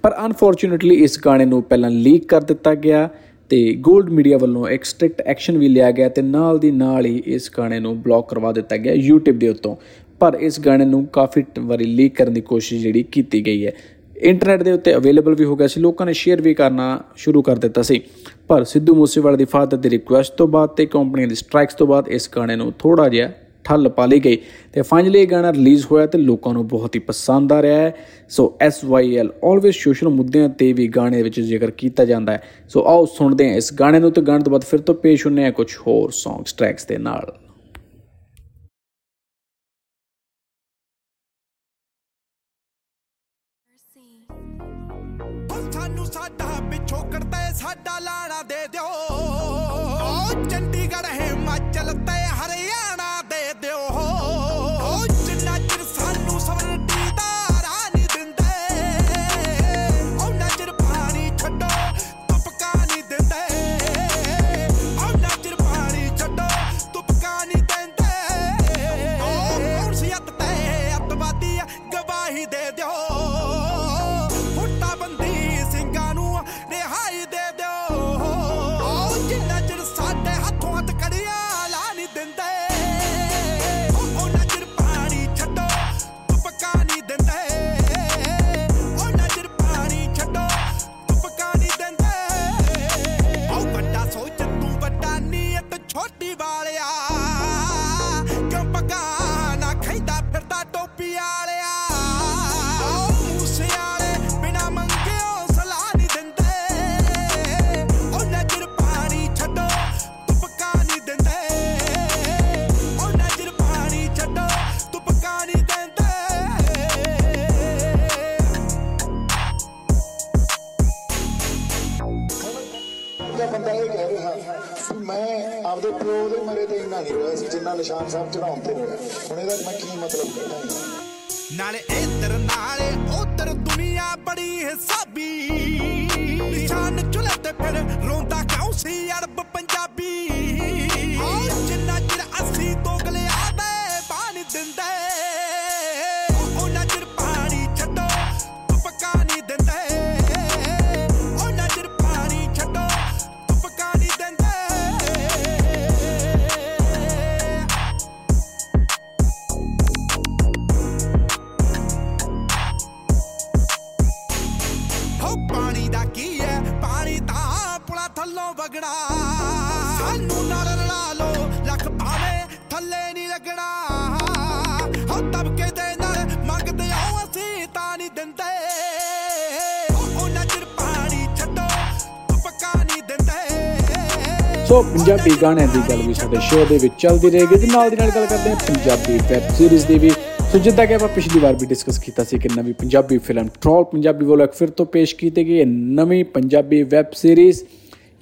ਪਰ 0.01 0.15
ਅਨਫੋਰਚੂਨੇਟਲੀ 0.25 0.95
ਇਸ 0.95 1.19
ਗਾਣੇ 1.25 1.45
ਨੂੰ 1.45 1.63
ਪਹਿਲਾਂ 1.63 1.89
ਲੀਕ 1.89 2.27
ਕਰ 2.27 2.41
ਦਿੱਤਾ 2.41 2.75
ਗਿਆ। 2.75 3.09
ਤੇ 3.51 3.81
골ਡ 3.89 4.09
ਮੀਡੀਆ 4.09 4.37
ਵੱਲੋਂ 4.37 4.67
ਇੱਕ 4.67 4.83
ਸਟ੍ਰਿਕਟ 4.83 5.21
ਐਕਸ਼ਨ 5.21 5.57
ਵੀ 5.57 5.67
ਲਿਆ 5.67 5.91
ਗਿਆ 5.91 6.09
ਤੇ 6.09 6.21
ਨਾਲ 6.21 6.59
ਦੀ 6.59 6.71
ਨਾਲ 6.71 7.05
ਹੀ 7.05 7.23
ਇਸ 7.25 7.51
ਗਾਣੇ 7.57 7.79
ਨੂੰ 7.79 8.01
ਬਲੌਕ 8.01 8.29
ਕਰਵਾ 8.29 8.51
ਦਿੱਤਾ 8.51 8.77
ਗਿਆ 8.77 8.93
YouTube 8.93 9.37
ਦੇ 9.37 9.49
ਉੱਤੋਂ। 9.49 9.75
ਪਰ 10.19 10.37
ਇਸ 10.39 10.59
ਗਾਣੇ 10.59 10.85
ਨੂੰ 10.85 11.05
ਕਾਫੀ 11.05 11.43
ਵਾਰੀ 11.59 11.83
ਲੀਕ 11.83 12.15
ਕਰਨ 12.15 12.33
ਦੀ 12.33 12.41
ਕੋਸ਼ਿਸ਼ 12.41 12.81
ਜਿਹੜੀ 12.81 13.03
ਕੀਤੀ 13.03 13.45
ਗਈ 13.45 13.65
ਹੈ। 13.65 13.71
ਇੰਟਰਨੈਟ 14.17 14.63
ਦੇ 14.63 14.71
ਉੱਤੇ 14.71 14.95
ਅਵੇਲੇਬਲ 14.95 15.35
ਵੀ 15.35 15.45
ਹੋ 15.45 15.55
ਗਿਆ 15.55 15.67
ਸੀ, 15.67 15.81
ਲੋਕਾਂ 15.81 16.05
ਨੇ 16.05 16.13
ਸ਼ੇਅਰ 16.13 16.41
ਵੀ 16.41 16.53
ਕਰਨਾ 16.53 17.03
ਸ਼ੁਰੂ 17.15 17.41
ਕਰ 17.41 17.55
ਦਿੱਤਾ 17.55 17.81
ਸੀ। 17.81 18.01
ਪਰ 18.47 18.63
ਸਿੱਧੂ 18.63 18.95
ਮੂਸੇਵਾਲੇ 18.95 19.37
ਦੀ 19.37 19.45
ਫਾਦਰ 19.45 19.77
ਦੀ 19.77 19.89
ਰਿਕੁਐਸਟ 19.89 20.33
ਤੋਂ 20.33 20.47
ਬਾਅਦ 20.47 20.69
ਤੇ 20.69 20.85
ਕੰਪਨੀ 20.85 21.25
ਦੀ 21.25 21.35
ਸਟ੍ਰਾਈਕਸ 21.35 21.73
ਤੋਂ 21.73 21.87
ਬਾਅਦ 21.87 22.07
ਇਸ 22.07 22.29
ਗਾਣੇ 22.35 22.55
ਨੂੰ 22.55 22.73
ਥੋੜਾ 22.79 23.09
ਜਿਹਾ 23.09 23.29
ਠੱਲ 23.63 23.89
ਪਾ 23.89 24.05
ਲਈ 24.05 24.19
ਗਈ 24.19 24.37
ਤੇ 24.73 24.81
ਫਾਈਨਲੀ 24.81 25.19
ਇਹ 25.19 25.27
ਗਾਣਾ 25.27 25.51
ਰਿਲੀਜ਼ 25.53 25.85
ਹੋਇਆ 25.91 26.05
ਤੇ 26.05 26.17
ਲੋਕਾਂ 26.17 26.53
ਨੂੰ 26.53 26.67
ਬਹੁਤ 26.67 26.95
ਹੀ 26.95 26.99
ਪਸੰਦ 26.99 27.53
ਆ 27.53 27.61
ਰਿਹਾ 27.61 27.79
ਹੈ। 27.79 27.95
ਸੋ 28.29 28.57
SYL 28.67 29.29
ਆਲਵੇਸ 29.45 29.75
ਸੋਸ਼ਲ 29.75 30.09
ਮੁੱਦਿਆਂ 30.09 30.49
ਤੇ 30.49 30.73
ਵੀ 30.73 30.87
ਗਾਣੇ 30.87 31.23
ਵਿੱਚ 31.23 31.39
ਜ਼ਿਕਰ 31.39 31.71
ਕੀਤਾ 31.71 32.05
ਜਾਂਦਾ 32.05 32.33
ਹੈ। 32.33 32.43
ਸੋ 32.69 32.85
ਆਓ 32.87 33.05
ਸੁਣਦੇ 33.05 33.49
ਹਾਂ 33.49 33.57
ਇਸ 33.57 33.73
ਗਾਣੇ 33.73 33.99
ਨੂੰ 33.99 34.11
ਤੇ 34.11 34.21
ਗਾਣੇ 34.21 34.43
ਤੋਂ 34.43 34.51
ਬਾਅਦ 34.51 34.63
ਫਿਰ 34.63 34.79
ਤੋਂ 34.79 34.95
ਪੇਸ਼ 34.95 35.25
ਹੁੰਨੇ 35.25 35.45
ਆ 35.45 35.51
ਕੁਝ 35.51 35.77
ਹੋਰ 35.87 36.11
ਸੌਂਗਸ 36.11 36.53
ਟਰੈਕਸ 36.53 36.85
ਦੇ 36.85 36.97
ਨਾਲ। 36.97 37.37
ਸਾਨੂੰ 45.71 46.05
ਸਾਡਾ 46.05 46.45
ਪਿਛੋਕੜ 46.71 47.23
ਤੇ 47.23 47.53
ਸਾਡਾ 47.53 47.99
ਲਾਣਾ 47.99 48.41
ਦੇ 48.43 48.67
ਦਿਓ। 48.71 48.83
ਓ 48.83 50.43
ਚੰਡੀਗੜ੍ਹ, 50.49 51.07
ਹਿਮਾਚਲ 51.21 51.91
ਤੇ 51.91 52.19
ਸਾਹਿਬ 128.11 128.31
ਚੜਾਉਣ 128.31 128.59
ਤੇ 128.59 128.73
ਰੋਇਆ 128.73 128.95
ਹੁਣ 129.29 129.39
ਇਹਦਾ 129.39 129.55
ਮੈਂ 129.65 129.73
ਕੀ 129.73 129.97
ਮਤਲਬ 129.97 130.31
ਕੱਢਾਂ 130.31 130.59
ਨਾਲੇ 131.53 131.83
ਇਹ 131.89 132.07
ਨਾਲੇ 132.19 132.40
ਪੰਜਾਬੀ 185.01 185.31
ਗਾਣਿਆਂ 185.41 185.67
ਦੀ 185.67 185.79
ਗੱਲ 185.89 186.01
ਵੀ 186.07 186.13
ਸਾਡੇ 186.13 186.39
ਸ਼ੋਅ 186.39 186.65
ਦੇ 186.69 186.77
ਵਿੱਚ 186.77 186.93
ਚੱਲਦੀ 186.99 187.29
ਰਹੇਗੀ 187.29 187.59
ਤੇ 187.59 187.67
ਨਾਲ 187.67 187.89
ਦੀ 187.89 187.95
ਨਾਲ 187.95 188.09
ਗੱਲ 188.15 188.25
ਕਰਦੇ 188.25 188.49
ਹਾਂ 188.49 188.55
ਪੰਜਾਬੀ 188.67 189.17
ਵੈਬ 189.29 189.47
ਸੀਰੀਜ਼ 189.57 189.85
ਦੀ 189.87 189.97
ਵੀ। 189.99 190.09
ਸੋ 190.51 190.57
ਜਿੱਦਾਂ 190.57 190.85
ਕਿ 190.87 190.93
ਆਪਾਂ 190.93 191.07
ਪਿਛਲੀ 191.07 191.39
ਵਾਰ 191.39 191.53
ਵੀ 191.53 191.67
ਡਿਸਕਸ 191.67 191.97
ਕੀਤਾ 191.99 192.23
ਸੀ 192.23 192.37
ਕਿ 192.39 192.49
ਨਵੀਂ 192.55 192.73
ਪੰਜਾਬੀ 192.73 193.17
ਫਿਲਮ 193.17 193.47
ਟ੍ਰੋਲ 193.61 193.83
ਪੰਜਾਬੀ 193.83 194.25
ਵੱਲੋਂ 194.25 194.45
ਇੱਕ 194.45 194.53
ਫਿਰ 194.53 194.69
ਤੋਂ 194.69 194.85
ਪੇਸ਼ 194.85 195.15
ਕੀਤੀ 195.15 195.47
ਗਈ 195.47 195.59
ਹੈ 195.59 195.65
ਨਵੀਂ 195.65 196.23
ਪੰਜਾਬੀ 196.25 196.83
ਵੈਬ 196.83 197.13
ਸੀਰੀਜ਼ 197.13 197.63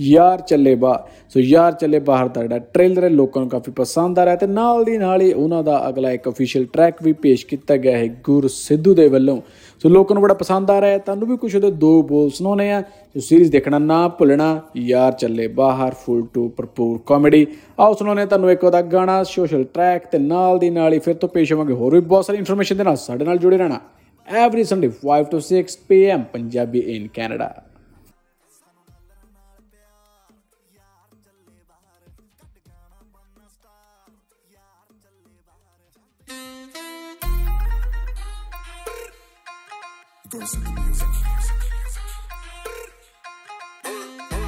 ਯਾਰ 0.02 0.42
ਚੱਲੇ 0.42 0.76
ਬਾਹਰ 0.76 1.08
ਸੋ 1.30 1.40
ਯਾਰ 1.40 1.72
ਚੱਲੇ 1.72 2.00
ਬਾਹਰ 2.00 2.28
ਦਾ 2.28 2.42
ਜਿਹੜਾ 2.42 2.58
ਟ੍ਰੇਲਰ 2.74 3.04
ਹੈ 3.04 3.10
ਲੋਕਾਂ 3.10 3.42
ਨੂੰ 3.42 3.50
ਕਾਫੀ 3.50 3.72
ਪਸੰਦ 3.72 4.20
ਆ 4.20 4.26
ਰਿਹਾ 4.26 4.36
ਤੇ 4.36 4.48
ਨਾਲ 4.48 4.84
ਦੀ 4.84 4.98
ਨਾਲ 4.98 5.22
ਹੀ 5.22 5.32
ਉਹਨਾਂ 5.34 5.64
ਦਾ 5.64 5.90
ਅਗਲਾ 5.90 6.12
ਇੱਕ 6.12 6.30
ਅਫੀਸ਼ੀਅਲ 6.30 6.66
ਟਰੈਕ 6.74 7.04
ਵੀ 7.04 7.14
ਪੇਸ਼ 7.14 7.46
ਕੀਤਾ 7.46 7.78
ਗਿਆ 7.78 7.98
ਹੈ 7.98 8.08
ਗੁਰ 8.24 8.48
ਸਿੱਧੂ 8.48 8.94
ਦੇ 8.94 9.08
ਵੱਲੋਂ। 9.08 9.42
ਸੋ 9.82 9.90
ਲੋਕਾਂ 9.90 10.16
ਨੂੰ 10.16 10.22
ਬੜਾ 10.24 10.34
ਪਸੰਦ 10.34 10.72
ਆ 10.72 10.80
ਰਿਹਾ 10.82 10.92
ਹੈ। 10.92 10.98
ਤੁਹਾਨੂੰ 10.98 11.28
ਵੀ 11.28 11.36
ਕੁਝ 11.38 11.56
ਉਹਦੇ 11.56 11.70
ਦੋ 11.72 12.02
ਬੋਲ 12.02 12.30
ਸੁਣਾਉਣੇ 12.30 12.72
ਆ 12.72 12.82
ਸੋ 12.82 13.20
ਸੀਰੀਜ਼ 13.20 13.52
ਦੇਖਣਾ 13.52 13.80
ਨਾ 13.80 14.08
ਭੁੱਲਣਾ, 14.08 14.60
ਯਾਰ 14.78 15.12
ਚੱਲੇ 15.12 15.48
ਬਾਹਰ 15.48 15.94
ਫੁੱਲ 15.96 16.22
ਟੂ 16.34 16.48
ਭਰਪੂਰ 16.58 17.00
ਕਾਮੇਡੀ 17.06 17.46
ਆਓ 17.80 17.94
ਸੁਣਾਉਣੇ 17.94 18.26
ਤੁਹਾਨੂੰ 18.26 18.52
ਇੱਕ 18.52 18.64
ਉਹਦਾ 18.64 18.82
ਗਾਣਾ 18.82 19.24
ਸੋਸ਼ਲ 19.24 19.64
ਟਰੈਕ 19.64 20.08
ਤੇ 20.08 20.20
ਨਾਲ 20.20 20.60
ਦੀ 20.60 20.70
ਨਾਲ 20.70 20.94
ਹੀ 20.94 21.00
ਫਿਰ 21.00 21.16
ਤੋਂ 21.16 21.30
ਪੇਸ਼ 21.30 21.54
ਹੋਵਾਂਗੇ। 21.54 21.74
ਹੋਰ 21.74 21.96
ਵੀ 21.96 22.02
ਬਹੁਤ 22.02 22.26
ਸਾਰੀ 22.26 22.38
ਇਨਫੋਰਮੇਸ਼ਨ 22.38 22.78
ਦੇ 22.78 22.84
ਨਾਲ 22.84 22.98
ਸਾਡੇ 22.98 23.26
ਨਾਲ 23.26 23.38
ਜੁੜੇ 23.38 23.58
ਰਹਿਣਾ। 23.58 23.80
Every 24.28 24.64
Sunday 24.64 24.92
5 25.06 25.32
to 25.32 25.42
6 25.46 25.80
pm 25.88 26.24
Punjabi 26.34 26.80
in 26.96 27.08
Canada 27.14 27.54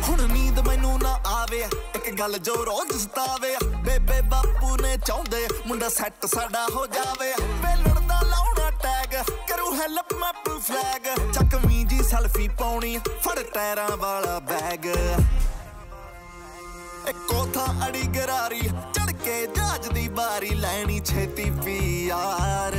ਹੁਣ 0.07 0.21
ਨੀਂਦ 0.31 0.59
ਮੈਨੂੰ 0.67 0.99
ਨਾ 0.99 1.13
ਆਵੇ, 1.27 1.61
ਇੱਕ 1.95 2.09
ਗੱਲ 2.19 2.37
ਜੋ 2.37 2.55
ਰੋਜ਼ 2.65 2.91
ਸਤਾਵੇ। 3.03 3.55
ਬੇਬੇ 3.85 4.19
ਬਾਪੂ 4.21 4.75
ਨੇ 4.81 4.97
ਚਾਹੁੰਦੇ, 4.97 5.47
ਮੁੰਡਾ 5.67 5.89
ਸੈੱਟ 5.89 6.25
ਸਾਡਾ 6.35 6.65
ਹੋ 6.75 6.85
ਜਾਵੇ। 6.87 7.33
ਵੇਲਣ 7.41 8.07
ਦਾ 8.07 8.19
ਲਾਉਣਾ 8.21 8.69
ਟੈਗ 8.83 9.15
ਕਰੂ 9.49 9.73
ਹੈਲਪ 9.75 10.13
ਮੈਪ 10.13 10.49
ਫਲੈਗ 10.59 11.31
ਚੱਕਵੀਂ 11.33 11.85
ਜੀ 11.85 12.03
ਸੈਲਫੀ 12.03 12.47
ਪਾਉਣੀ, 12.59 12.97
ਫੜ 13.23 13.39
ਟਾਇਰਾਂ 13.53 13.97
ਵਾਲਾ 13.97 14.39
ਬੈਗ 14.39 14.85
ਇੱਕੋ 17.09 17.45
ਥਾਂ 17.53 17.87
ਅੜੀ 17.87 18.03
ਗਰਾਰੀ 18.15 18.61
ਚੜ 18.93 19.11
ਕੇ 19.13 19.45
ਜਹਾਜ਼ 19.47 19.89
ਦੀ 19.89 20.07
ਬਾਰੀ 20.09 20.49
ਲੈਣੀ 20.55 20.99
ਛੇਤੀ 21.05 21.49
ਪੀਆਰ 21.65 22.75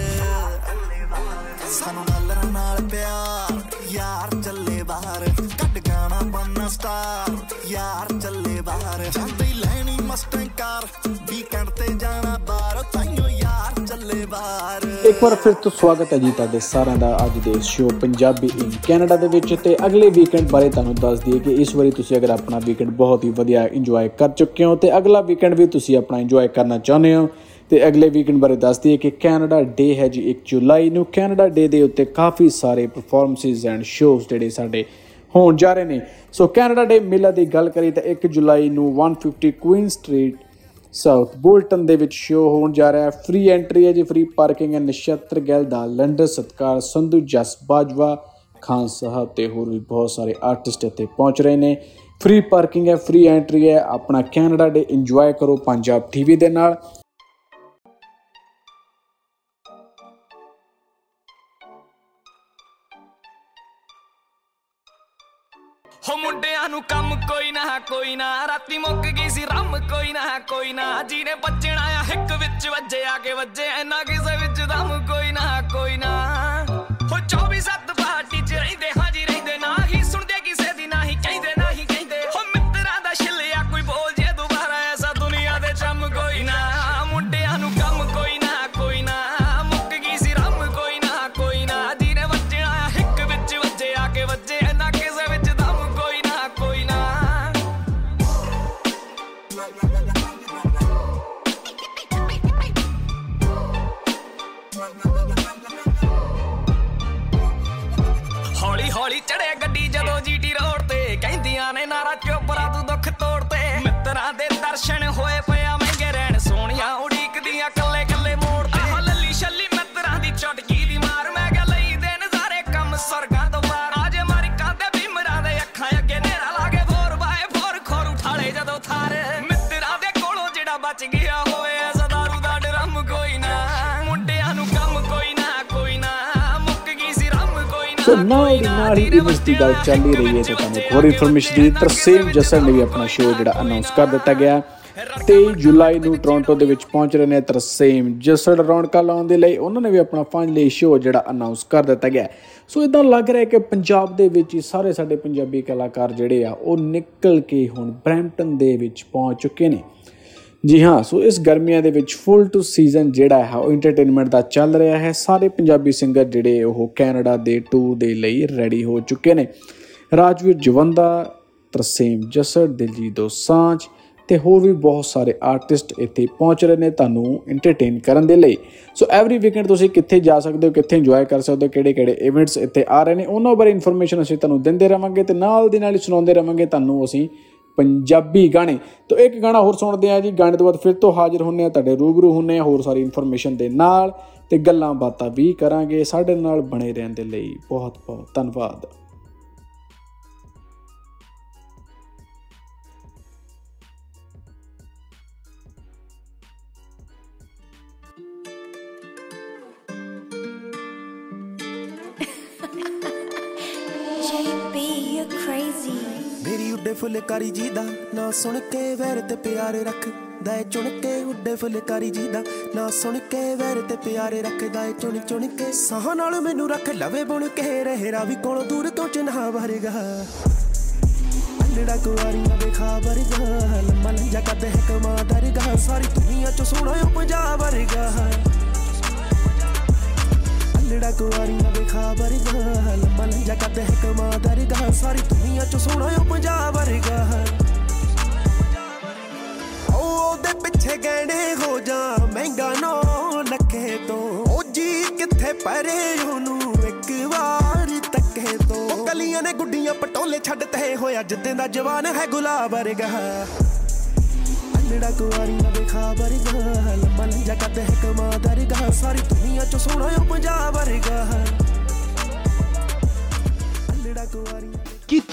ਸਾਨੂੰ 1.73 2.05
ਡਾਲਰਾਂ 2.05 2.51
ਨਾਲ 2.53 2.81
ਪਿਆਰ, 2.91 3.61
ਯਾਰ 3.93 4.35
ਚੱਲੇ 4.43 4.83
ਬਾਹਰ। 4.83 5.25
ਕੱਢ 5.61 5.79
ਗਾਣਾ 5.89 6.21
ਬੰਨਾ 6.33 6.69
ਸਟਾਰ 6.69 7.37
ਯਾਰ 7.69 8.19
ਚੱਲੇ 8.19 8.61
ਬਾਹਰ। 8.61 9.05
ਜਾਂਦੀ 9.11 9.53
ਲੈਣੀ 9.55 9.97
ਮਸਟੈਂਗ 10.03 10.49
ਕਾਰ 10.59 10.87
ਵੀਕਐਂਡ 11.31 11.71
ਤੇ 11.79 11.93
ਜਾਣਾ 11.95 12.37
ਬਾਹਰ। 12.49 12.83
ਤਾਈਓ 12.93 13.29
ਯਾਰ 13.31 13.85
ਚੱਲੇ 13.87 14.27
ਬਾਹਰ। 14.27 14.87
ਇੱਕ 15.09 15.23
ਵਾਰ 15.25 15.35
ਫਿਰ 15.35 15.53
ਤੋਂ 15.63 15.71
ਸਵਾਗਤ 15.71 16.13
ਹੈ 16.13 16.19
ਜੀ 16.19 16.31
ਤੁਹਾਡੇ 16.31 16.59
ਸਾਰਿਆਂ 16.61 16.97
ਦਾ 16.97 17.17
ਅੱਜ 17.25 17.39
ਦੇ 17.45 17.59
ਸ਼ੋਅ 17.63 17.93
ਪੰਜਾਬੀ 18.01 18.51
ਇਨ 18.57 18.71
ਕੈਨੇਡਾ 18.87 19.17
ਦੇ 19.17 19.29
ਵਿੱਚ 19.29 19.55
ਤੇ 19.65 19.77
ਅਗਲੇ 19.87 20.11
ਵੀਕਐਂਡ 20.11 20.51
ਬਾਰੇ 20.51 20.69
ਤੁਹਾਨੂੰ 20.71 20.95
ਦੱਸ 20.95 21.21
ਦਈਏ 21.21 21.39
ਕਿ 21.39 21.55
ਇਸ 21.63 21.75
ਵਾਰੀ 21.77 21.91
ਤੁਸੀਂ 21.91 22.17
ਅਗਰ 22.17 22.31
ਆਪਣਾ 22.31 22.59
ਵੀਕਐਂਡ 22.65 22.91
ਬਹੁਤ 22.97 23.25
ਹੀ 23.25 23.31
ਵਧੀਆ 23.31 23.67
ਇੰਜੋਏ 23.73 24.09
ਕਰ 24.19 24.29
ਚੁੱਕੇ 24.29 24.65
ਹੋ 24.65 24.77
ਤੇ 24.77 24.97
ਅਗਲਾ 24.99 25.21
ਵੀਕਐਂਡ 25.23 25.55
ਵੀ 25.55 25.67
ਤੁਸੀਂ 25.69 25.97
ਆਪਣਾ 25.97 26.19
ਇੰਜੋਏ 26.19 26.49
ਕਰਨਾ 26.49 26.79
ਚਾਹੁੰਦੇ 26.79 27.15
ਹੋ। 27.15 27.29
ਤੇ 27.71 27.87
ਅਗਲੇ 27.89 28.09
ਵੀਕਐਂਡ 28.11 28.39
ਬਾਰੇ 28.39 28.57
ਦੱਸ 28.57 28.79
ਦਈਏ 28.79 28.97
ਕਿ 28.97 29.11
ਕੈਨੇਡਾ 29.11 29.63
ਡੇ 29.77 29.95
ਹੈ 29.97 30.09
ਜੀ 30.09 30.23
1 30.31 30.41
ਜੁਲਾਈ 30.47 30.91
ਨੂੰ। 30.91 31.05
ਕੈਨੇਡਾ 31.13 31.49
ਡੇ 31.49 31.67
ਦੇ 31.69 31.83
ਉੱਤੇ 31.83 32.05
ਕਾਫੀ 32.05 32.49
ਸਾਰੇ 32.49 32.87
ਪਰਫਾਰਮੈਂਸਿਸ 32.87 33.67
ਐਂਡ 33.67 33.83
ਸ਼ੋਜ਼ 33.83 34.29
ਜਿਹੜੇ 34.29 34.49
ਸਾਡੇ 34.51 34.85
ਹੋਣ 35.35 35.57
ਜਾ 35.57 35.73
ਰਹੇ 35.75 35.85
ਨੇ। 35.85 36.01
ਸੋ 36.33 36.47
ਕੈਨੇਡਾ 36.47 36.85
ਡੇ 36.85 36.99
ਮੇਲਾ 37.01 37.31
ਦੀ 37.31 37.47
ਗੱਲ 37.47 37.69
ਕਰੀ 37.69 37.91
ਤਾਂ 37.91 38.03
1 38.03 38.27
ਜੁਲਾਈ 38.29 38.69
ਨੂੰ 38.71 38.93
150 38.97 39.51
ਕੁਈਨ 39.61 39.89
ਸਟਰੀਟ 39.89 40.37
ਸਾਊਥ 40.95 41.37
ਬੋਲਟਨ 41.39 41.87
ਦੇ 41.87 41.97
ਵਿੱਚ 41.97 42.13
ਸ਼ੋਅ 42.15 42.49
ਹੋਣ 42.49 42.73
ਜਾ 42.73 42.93
ਰਿਹਾ 42.93 43.05
ਹੈ। 43.05 43.11
ਫ੍ਰੀ 43.27 43.49
ਐਂਟਰੀ 43.49 43.87
ਹੈ 43.87 43.93
ਜੀ 43.93 44.03
ਫ੍ਰੀ 44.03 44.25
ਪਾਰਕਿੰਗ 44.37 44.75
ਹੈ। 44.75 44.81
ਨਛੱਤਰ 44.81 45.41
ਗਿੱਲ 45.41 45.65
ਦਾ 45.65 45.85
ਲੰਡਨ 45.87 46.27
ਸਤਕਾਰ 46.27 46.81
ਸੰਧੂ 46.81 47.21
ਜਸ 47.27 47.57
ਬਾਜਵਾ 47.69 48.17
ਖਾਨ 48.63 48.87
ਸਾਹਿਬ 48.87 49.29
ਤੇ 49.29 49.47
ਹੋਰ 49.49 49.71
ਵੀ 49.71 49.79
ਬਹੁਤ 49.79 50.11
ਸਾਰੇ 50.11 50.35
ਆਰਟਿਸਟ 50.43 50.85
ਇੱਥੇ 50.85 51.07
ਪਹੁੰਚ 51.17 51.41
ਰਹੇ 51.43 51.57
ਨੇ। 51.57 51.77
ਫ੍ਰੀ 52.21 52.41
ਪਾਰਕਿੰਗ 52.41 52.89
ਹੈ 52.89 52.97
ਫ੍ਰੀ 52.97 53.27
ਐਂਟਰੀ 53.27 53.69
ਹੈ। 53.69 53.79
ਆਪਣਾ 53.85 54.21
ਕੈਨੇਡਾ 54.33 54.69
ਡੇ 54.69 54.85
ਇੰਜੋਏ 54.91 55.33
ਕਰੋ 55.33 55.57
ਪੰਜਾਬ 55.57 56.03
ਟੀਵੀ 56.13 56.37
ਦੇ 56.37 56.49
ਨਾਲ। 56.49 56.77
ਗਈ 69.73 69.81
ਸੀ 69.81 69.89
ਰੰਮ 69.89 69.89
ਕੋਈ 69.89 70.13
ਨਾ 70.13 70.39
ਕੋਈ 70.39 70.73
ਨਾ। 70.73 71.03
ਜਿਹਨੇ 71.03 71.35
ਬੱਜਣਾ 71.35 71.83
ਆ 71.83 72.03
ਹਿੱਕ 72.03 72.33
ਵਿੱਚ 72.33 72.69
ਵੱਜੇ 72.69 73.05
ਆ 73.05 73.19
ਕੇ 73.19 73.33
ਵੱਜੇ 73.33 73.67
ਐਨਾ 73.67 74.03
ਕਿਸੇ 74.05 74.37
ਵਿੱਚ 74.37 74.61
ਦਮ 74.61 75.07
ਕੋਈ 75.07 75.33
ਨਾ 75.33 75.63
ਕੋਈ 75.73 75.97
ਨਾ। 75.97 76.52
ਨਾਲ 138.79 138.95
ਦੀ 138.95 139.11
ਨਾਲ 139.11 139.13
ਹੀ 139.13 139.31
ਇਸ 139.31 139.39
ਦੀ 139.39 139.55
ਗੱਲ 139.61 139.75
ਚੱਲ 139.85 140.05
ਹੀ 140.07 140.15
ਰਹੀ 140.17 140.37
ਹੈ 140.39 140.43
ਤੇ 140.43 140.55
ਤੁਹਾਨੂੰ 140.55 140.77
ਇੱਕ 140.77 140.95
ਹੋਰ 140.95 141.05
ਇਨਫੋਰਮੇਸ਼ਨ 141.05 141.63
ਦੀ 141.63 141.71
ਤਰਸੇਮ 141.71 142.31
ਜਸਨ 142.31 142.65
ਨੇ 142.65 142.73
ਵੀ 142.73 142.81
ਆਪਣਾ 142.81 143.07
ਸ਼ੋਅ 143.07 143.33
ਜਿਹੜਾ 143.33 143.53
ਅਨਾਉਂਸ 143.61 143.91
ਕਰ 143.97 144.07
ਦਿੱਤਾ 144.07 144.35
ਗਿਆ। 144.35 144.63
23 145.27 145.53
ਜੁਲਾਈ 145.57 145.99
ਨੂੰ 145.99 146.17
ਟੋਰਾਂਟੋ 146.17 146.55
ਦੇ 146.55 146.67
ਵਿੱਚ 146.67 146.85
ਪਹੁੰਚ 146.85 147.17
ਰਹੇ 147.17 147.27
ਨੇ 147.27 147.41
ਤਰਸੇਮ 147.41 148.19
ਜਸਨ 148.19 148.53
ਰੌਣਕਾਂ 148.53 149.03
ਲਾਉਣ 149.03 149.27
ਦੇ 149.27 149.37
ਲਈ। 149.37 149.57
ਉਹਨਾਂ 149.57 149.83
ਨੇ 149.83 149.91
ਵੀ 149.91 149.99
ਆਪਣਾ 149.99 150.23
ਫਾਈਨਲੀ 150.23 150.69
ਸ਼ੋਅ 150.69 150.99
ਜਿਹੜਾ 150.99 151.25
ਅਨਾਉਂਸ 151.31 151.65
ਕਰ 151.65 151.83
ਦਿੱਤਾ 151.83 152.09
ਗਿਆ। 152.09 152.27
ਸੋ 152.69 152.83
ਇਦਾਂ 152.83 153.05
ਲੱਗ 153.05 153.31
ਰਿਹਾ 153.31 153.45
ਕਿ 153.45 153.59
ਪੰਜਾਬ 153.59 154.17
ਦੇ 154.17 154.29
ਵਿੱਚ 154.29 154.55
ਹੀ 154.55 154.61
ਸਾਰੇ 154.61 154.93
ਸਾਡੇ 154.93 155.17
ਪੰਜਾਬੀ 155.17 155.63
ਕਲਾਕਾਰ 155.63 156.13
ਜਿਹੜੇ 156.13 156.45
ਆ, 156.45 156.51
ਉਹ 156.51 156.77
ਨਿਕਲ 156.79 157.41
ਕੇ 157.41 157.69
ਹੁਣ 157.69 157.91
ਬ੍ਰੈਂਪਟਨ 157.91 158.57
ਦੇ 158.59 158.77
ਵਿੱਚ 158.77 159.05
ਪਹੁੰਚ 159.13 159.43
ਚੁੱਕੇ 159.43 159.69
ਨੇ। 159.69 159.79
ਜੀ 160.65 160.83
ਹਾਂ, 160.83 161.03
ਸੋ 161.03 161.23
ਇਸ 161.23 161.41
ਗਰਮੀਆਂ 161.41 161.81
ਦੇ 161.83 161.91
ਵਿੱਚ 161.91 162.15
ਫੁੱਲ 162.15 162.45
ਟੂ 162.49 162.61
ਸੀਜ਼ਨ 162.63 163.11
ਜਿਹੜਾ 163.13 163.45
ਹੈ, 163.45 163.57
ਉਹ 163.57 163.73
ਐਂਟਰਟੇਨਮੈਂਟ 163.73 164.29
ਦਾ 164.29 164.41
ਚੱਲ 164.43 164.77
ਰਿਹਾ 164.77 164.99
ਹੈ। 164.99 165.11
ਸਾਰੇ 165.13 165.49
ਪੰਜਾਬੀ 165.49 165.93
ਸਿੰਗਰ 165.93 166.25
ਜਿਹੜੇ, 166.25 166.63
ਉਹ 166.63 166.93
ਕੈਨੇਡਾ 166.97 167.37
ਦੇ 167.37 167.59
ਟੂਰ 167.71 167.97
ਦੇ 167.97 168.13
ਲਈ 168.15 168.47
ਰੈਡੀ 168.49 168.83
ਹੋ 168.85 169.01
ਚੁੱਕੇ 169.01 169.35
ਨੇ। 169.35 169.47
ਰਾਜਵੀਰ 170.13 170.55
ਜਵੰਦਾ, 170.57 171.35
ਤਰਸੇਮ 171.75 172.21
ਜਸਰ 172.35 172.67
ਦਿਲਜੀਤ 172.69 173.15
ਦੋਸਾਂਝ 173.17 173.81
ਤੇ 174.29 174.39
ਹੋਰ 174.39 174.61
ਵੀ 174.63 174.73
ਬਹੁਤ 174.73 175.05
ਸਾਰੇ 175.05 175.35
ਆਰਟਿਸਟ 175.43 175.93
ਇੱਥੇ 175.99 176.27
ਪਹੁੰਚ 176.39 176.65
ਰਹੇ 176.65 176.77
ਨੇ 176.77 176.91
ਤੁਹਾਨੂੰ 176.91 177.41
ਐਂਟਰਟੇਨ 177.49 177.99
ਕਰਨ 177.99 178.27
ਦੇ 178.27 178.37
ਲਈ। 178.37 178.57
ਸੋ 178.97 179.07
ਐਵਰੀ 179.11 179.39
ਵੀਕਐਂਡ 179.39 179.67
ਤੁਸੀਂ 179.67 179.89
ਕਿੱਥੇ 179.91 180.21
ਜਾ 180.21 180.39
ਸਕਦੇ 180.41 180.67
ਹੋ, 180.67 180.73
ਕਿੱਥੇ 180.73 180.97
ਇੰਜੋਏ 180.97 181.25
ਕਰ 181.25 181.41
ਸਕਦੇ 181.41 181.67
ਹੋ 181.67 181.71
ਕਿਹੜੇ 181.71 181.93
ਕਿਹੜੇ 181.93 182.17
ਇਵੈਂਟਸ 182.21 182.57
ਇੱਥੇ 182.59 182.85
ਆ 182.89 183.03
ਰਹੇ 183.03 183.15
ਨੇ, 183.15 183.27
ਉਹਨਾਂ 183.27 183.55
ਬਾਰੇ 183.57 183.71
ਇਨਫੋਰਮੇਸ਼ਨ 183.71 184.23
ਅਸੀਂ 184.23 184.37
ਤੁਹਾਨੂੰ 184.37 184.63
ਦਿੰਦੇ 184.63 184.89
ਰਵਾਂਗੇ 184.89 185.23
ਤੇ 185.23 185.35
ਨਾਲ 185.35 185.69
ਦੀ 185.69 185.79
ਨਾਲ 185.79 185.95
ਹੀ 185.95 185.99
ਸੁਣਾਉਂਦੇ 185.99 186.35
ਰਵਾਂਗੇ, 186.35 186.67
ਤੁਹਾਨੂੰ 186.67 187.05
ਅਸੀਂ 187.05 187.29
ਪੰਜਾਬੀ 187.77 188.49
ਗਾਣੇ। 188.49 188.79
ਤੋਂ 189.09 189.19
ਇੱਕ 189.19 189.39
ਗਾਣਾ 189.43 189.61
ਹੋਰ 189.61 189.75
ਸੁਣਦੇ 189.75 190.11
ਆ 190.11 190.21
ਜੀ, 190.21 190.31
ਗਾਣੇ 190.31 190.57
ਤੋਂ 190.57 190.67
ਬਾਅਦ 190.67 190.77
ਫਿਰ 190.77 190.93
ਤੋਂ 190.93 191.13
ਹਾਜ਼ਰ 191.13 191.43
ਹੁੰਨੇ 191.43 191.65
ਆ 191.65 191.69
ਤੁਹਾਡੇ 191.69 191.97
ਰੂਬਰੂ 191.97 192.33
ਹੁੰਨੇ 192.33 192.59
ਆ 192.59 192.63
ਹੋਰ 192.63 192.83
ਸਾਰੀ 192.83 193.01
ਇਨਫੋਰਮੇਸ਼ਨ 193.01 193.57
ਦੇ 193.57 193.69
ਨਾਲ 193.69 194.13
ਤੇ 194.51 194.59
ਗੱਲਾਂ 194.59 194.95
ਬਾਤਾਂ 194.95 195.31
ਵੀ 195.31 195.53
ਕਰਾਂਗੇ, 195.53 196.05
ਸਾਡੇ 196.05 196.35
ਨਾਲ 196.35 196.61
ਬਣੇ 196.63 196.93
ਰਹਿਣ 196.93 197.15
ਦੇ 197.15 197.25
ਲਈ 197.25 197.55
ਬਹੁਤ 197.69 197.99
ਬਹੁਤ 198.07 198.29
ਧੰਨਵਾਦ। 198.35 198.87
ਉੱਡੇ 216.93 217.01
ਫੁਲਕਾਰੀ 217.01 217.51
ਜੀ 217.51 217.69
ਦਾ 217.71 217.83
ਨਾ 218.15 218.31
ਸੁਣ 218.31 218.59
ਕੇ 218.71 218.95
ਵੈਰ 218.95 219.21
ਤੇ 219.21 219.37
ਪਿਆਰ 219.37 219.75
ਰੱਖਦਾ 219.85 220.55
ਏ, 220.55 220.65
ਚੁਣ 220.65 220.89
ਕੇ 221.01 221.13
ਉੱਡੇ 221.25 221.55
ਫੁਲਕਾਰੀ 221.57 222.11
ਜੀ 222.11 222.27
ਦਾ 222.29 222.43
ਨਾ 222.75 222.89
ਸੁਣ 222.93 223.19
ਕੇ 223.31 223.55
ਵੈਰ 223.55 223.81
ਤੇ 223.81 223.97
ਪਿਆਰ 223.97 224.33
ਰੱਖਦਾ 224.45 224.85
ਏ, 224.85 224.93
ਚੁਣ 224.93 225.19
ਚੁਣ 225.19 225.47
ਕੇ 225.49 225.71
ਸਾਹ 225.73 226.15
ਨਾਲ 226.15 226.41
ਮੈਨੂੰ 226.41 226.69
ਰੱਖ 226.71 226.91
ਲਵੇ 226.91 227.25
ਬੁਣ 227.25 227.47
ਕੇ 227.49 227.85
ਰਹਿ 227.85 228.13
ਰਾਵੀ 228.13 228.35
ਕੋਲੋਂ 228.35 228.65
ਦੂਰ 228.65 228.89
ਤੋਂ 228.91 229.09
ਚਿਨਹਾ 229.09 229.49
ਵਰਗਾ। 229.51 229.93
ਅਲੜਾ 231.65 231.97
ਕੁਆਰੀਆਂ 231.97 232.59
ਦੇ 232.59 232.71
ਖਾਬਰਗਾ 232.71 233.81
ਲੰਮਾ 233.81 234.11
ਲੰਜਾ 234.11 234.41
ਕਰਦੇ 234.41 234.69
ਹੈ 234.69 234.83
ਕਮਾਦਰਗਾ 234.89 235.77
ਸਾਰੀ 235.87 236.15
ਦੁਨੀਆ 236.15 236.51
ਚ 236.51 236.63
ਸੋਹਣਾ 236.63 236.95
ਓ 237.05 237.09
ਪੰਜਾਬ 237.17 237.61
ਵਰਗਾ। 237.61 238.11
ਅਲੜਾ 240.93 241.11
ਕੁਆਰੀਆਂ 241.11 241.71
ਦੇ 241.73 241.85
ਖਾਬਰਗਾ 241.85 242.95
ਲੰਮਾ 242.95 243.27
ਲੰਜਾ 243.27 243.55
ਕਰਦੇ 243.55 243.83
ਹੈ 243.83 243.95
ਕਮਾਦਰਗਾ 244.03 244.91
ਸਾਰੀ 244.93 245.23
ਦੁਨੀਆ 245.29 245.65
ਚ 245.65 245.77
ਸੋਹਣਾ 245.77 246.09
ਓ 246.21 246.25
ਪੰਜਾਬ 246.25 246.75
ਵਰਗਾ। 246.77 247.45
ਉਹਦੇ 249.97 250.53
ਪਿੱਛੇ 250.61 250.97
ਗਹਿਣੇ 250.97 251.55
ਹੋ 251.55 251.79
ਜਾ 251.81 252.01
ਮਹਿੰਗਾ 252.35 252.69
ਨੋ 252.81 253.43
ਲੱਕੇ 253.43 253.97
ਤੋਂ, 254.09 254.21
ਉਹ 254.47 254.63
ਜੀ 254.65 255.03
ਕਿੱਥੇ 255.19 255.53
ਪਰੇ 255.65 255.99
ਉਹਨੂੰ 256.23 256.75
ਇੱਕ 256.89 257.11
ਵਾਰ 257.33 257.99
ਤੱਕੇ 258.13 258.57
ਤੋਂ। 258.59 258.89
ਉਹ 258.91 259.07
ਕਲੀਆਂ 259.07 259.43
ਨੇ 259.43 259.53
ਗੁੱਡੀਆਂ 259.53 259.95
ਪਟੋਲੇ 259.95 260.39
ਛੱਡਤੇ 260.45 260.95
ਹੋਇਆ, 260.97 261.23
ਜਿੱਦਾਂ 261.23 261.55
ਦਾ 261.55 261.67
ਜਵਾਨ 261.69 262.07
ਹੈ 262.17 262.27
ਗੁਲਾਬ 262.27 262.71
ਵਰਗਾ। 262.73 263.09
ਅਲੜਾ 264.77 265.11
ਕੁਆਰੀਆਂ 265.11 265.71
ਦੇ 265.73 265.85
ਖਾਬਰਗਾ 265.85 266.95
ਲੰਮਾ 266.95 267.27
ਲੰਜਾ 267.27 267.55
ਕਰਦੇ 267.55 267.83
ਹੈ 267.83 267.95
ਕਮਾਦਰਗਾ 268.03 268.91
ਸਾਰੀ 268.93 269.21
ਦੁਨੀਆ 269.29 269.65
ਚ 269.65 269.77
ਸੋਹਣਾ 269.77 270.11
ਓ 270.21 270.25
ਪੰਜਾਬ 270.25 270.77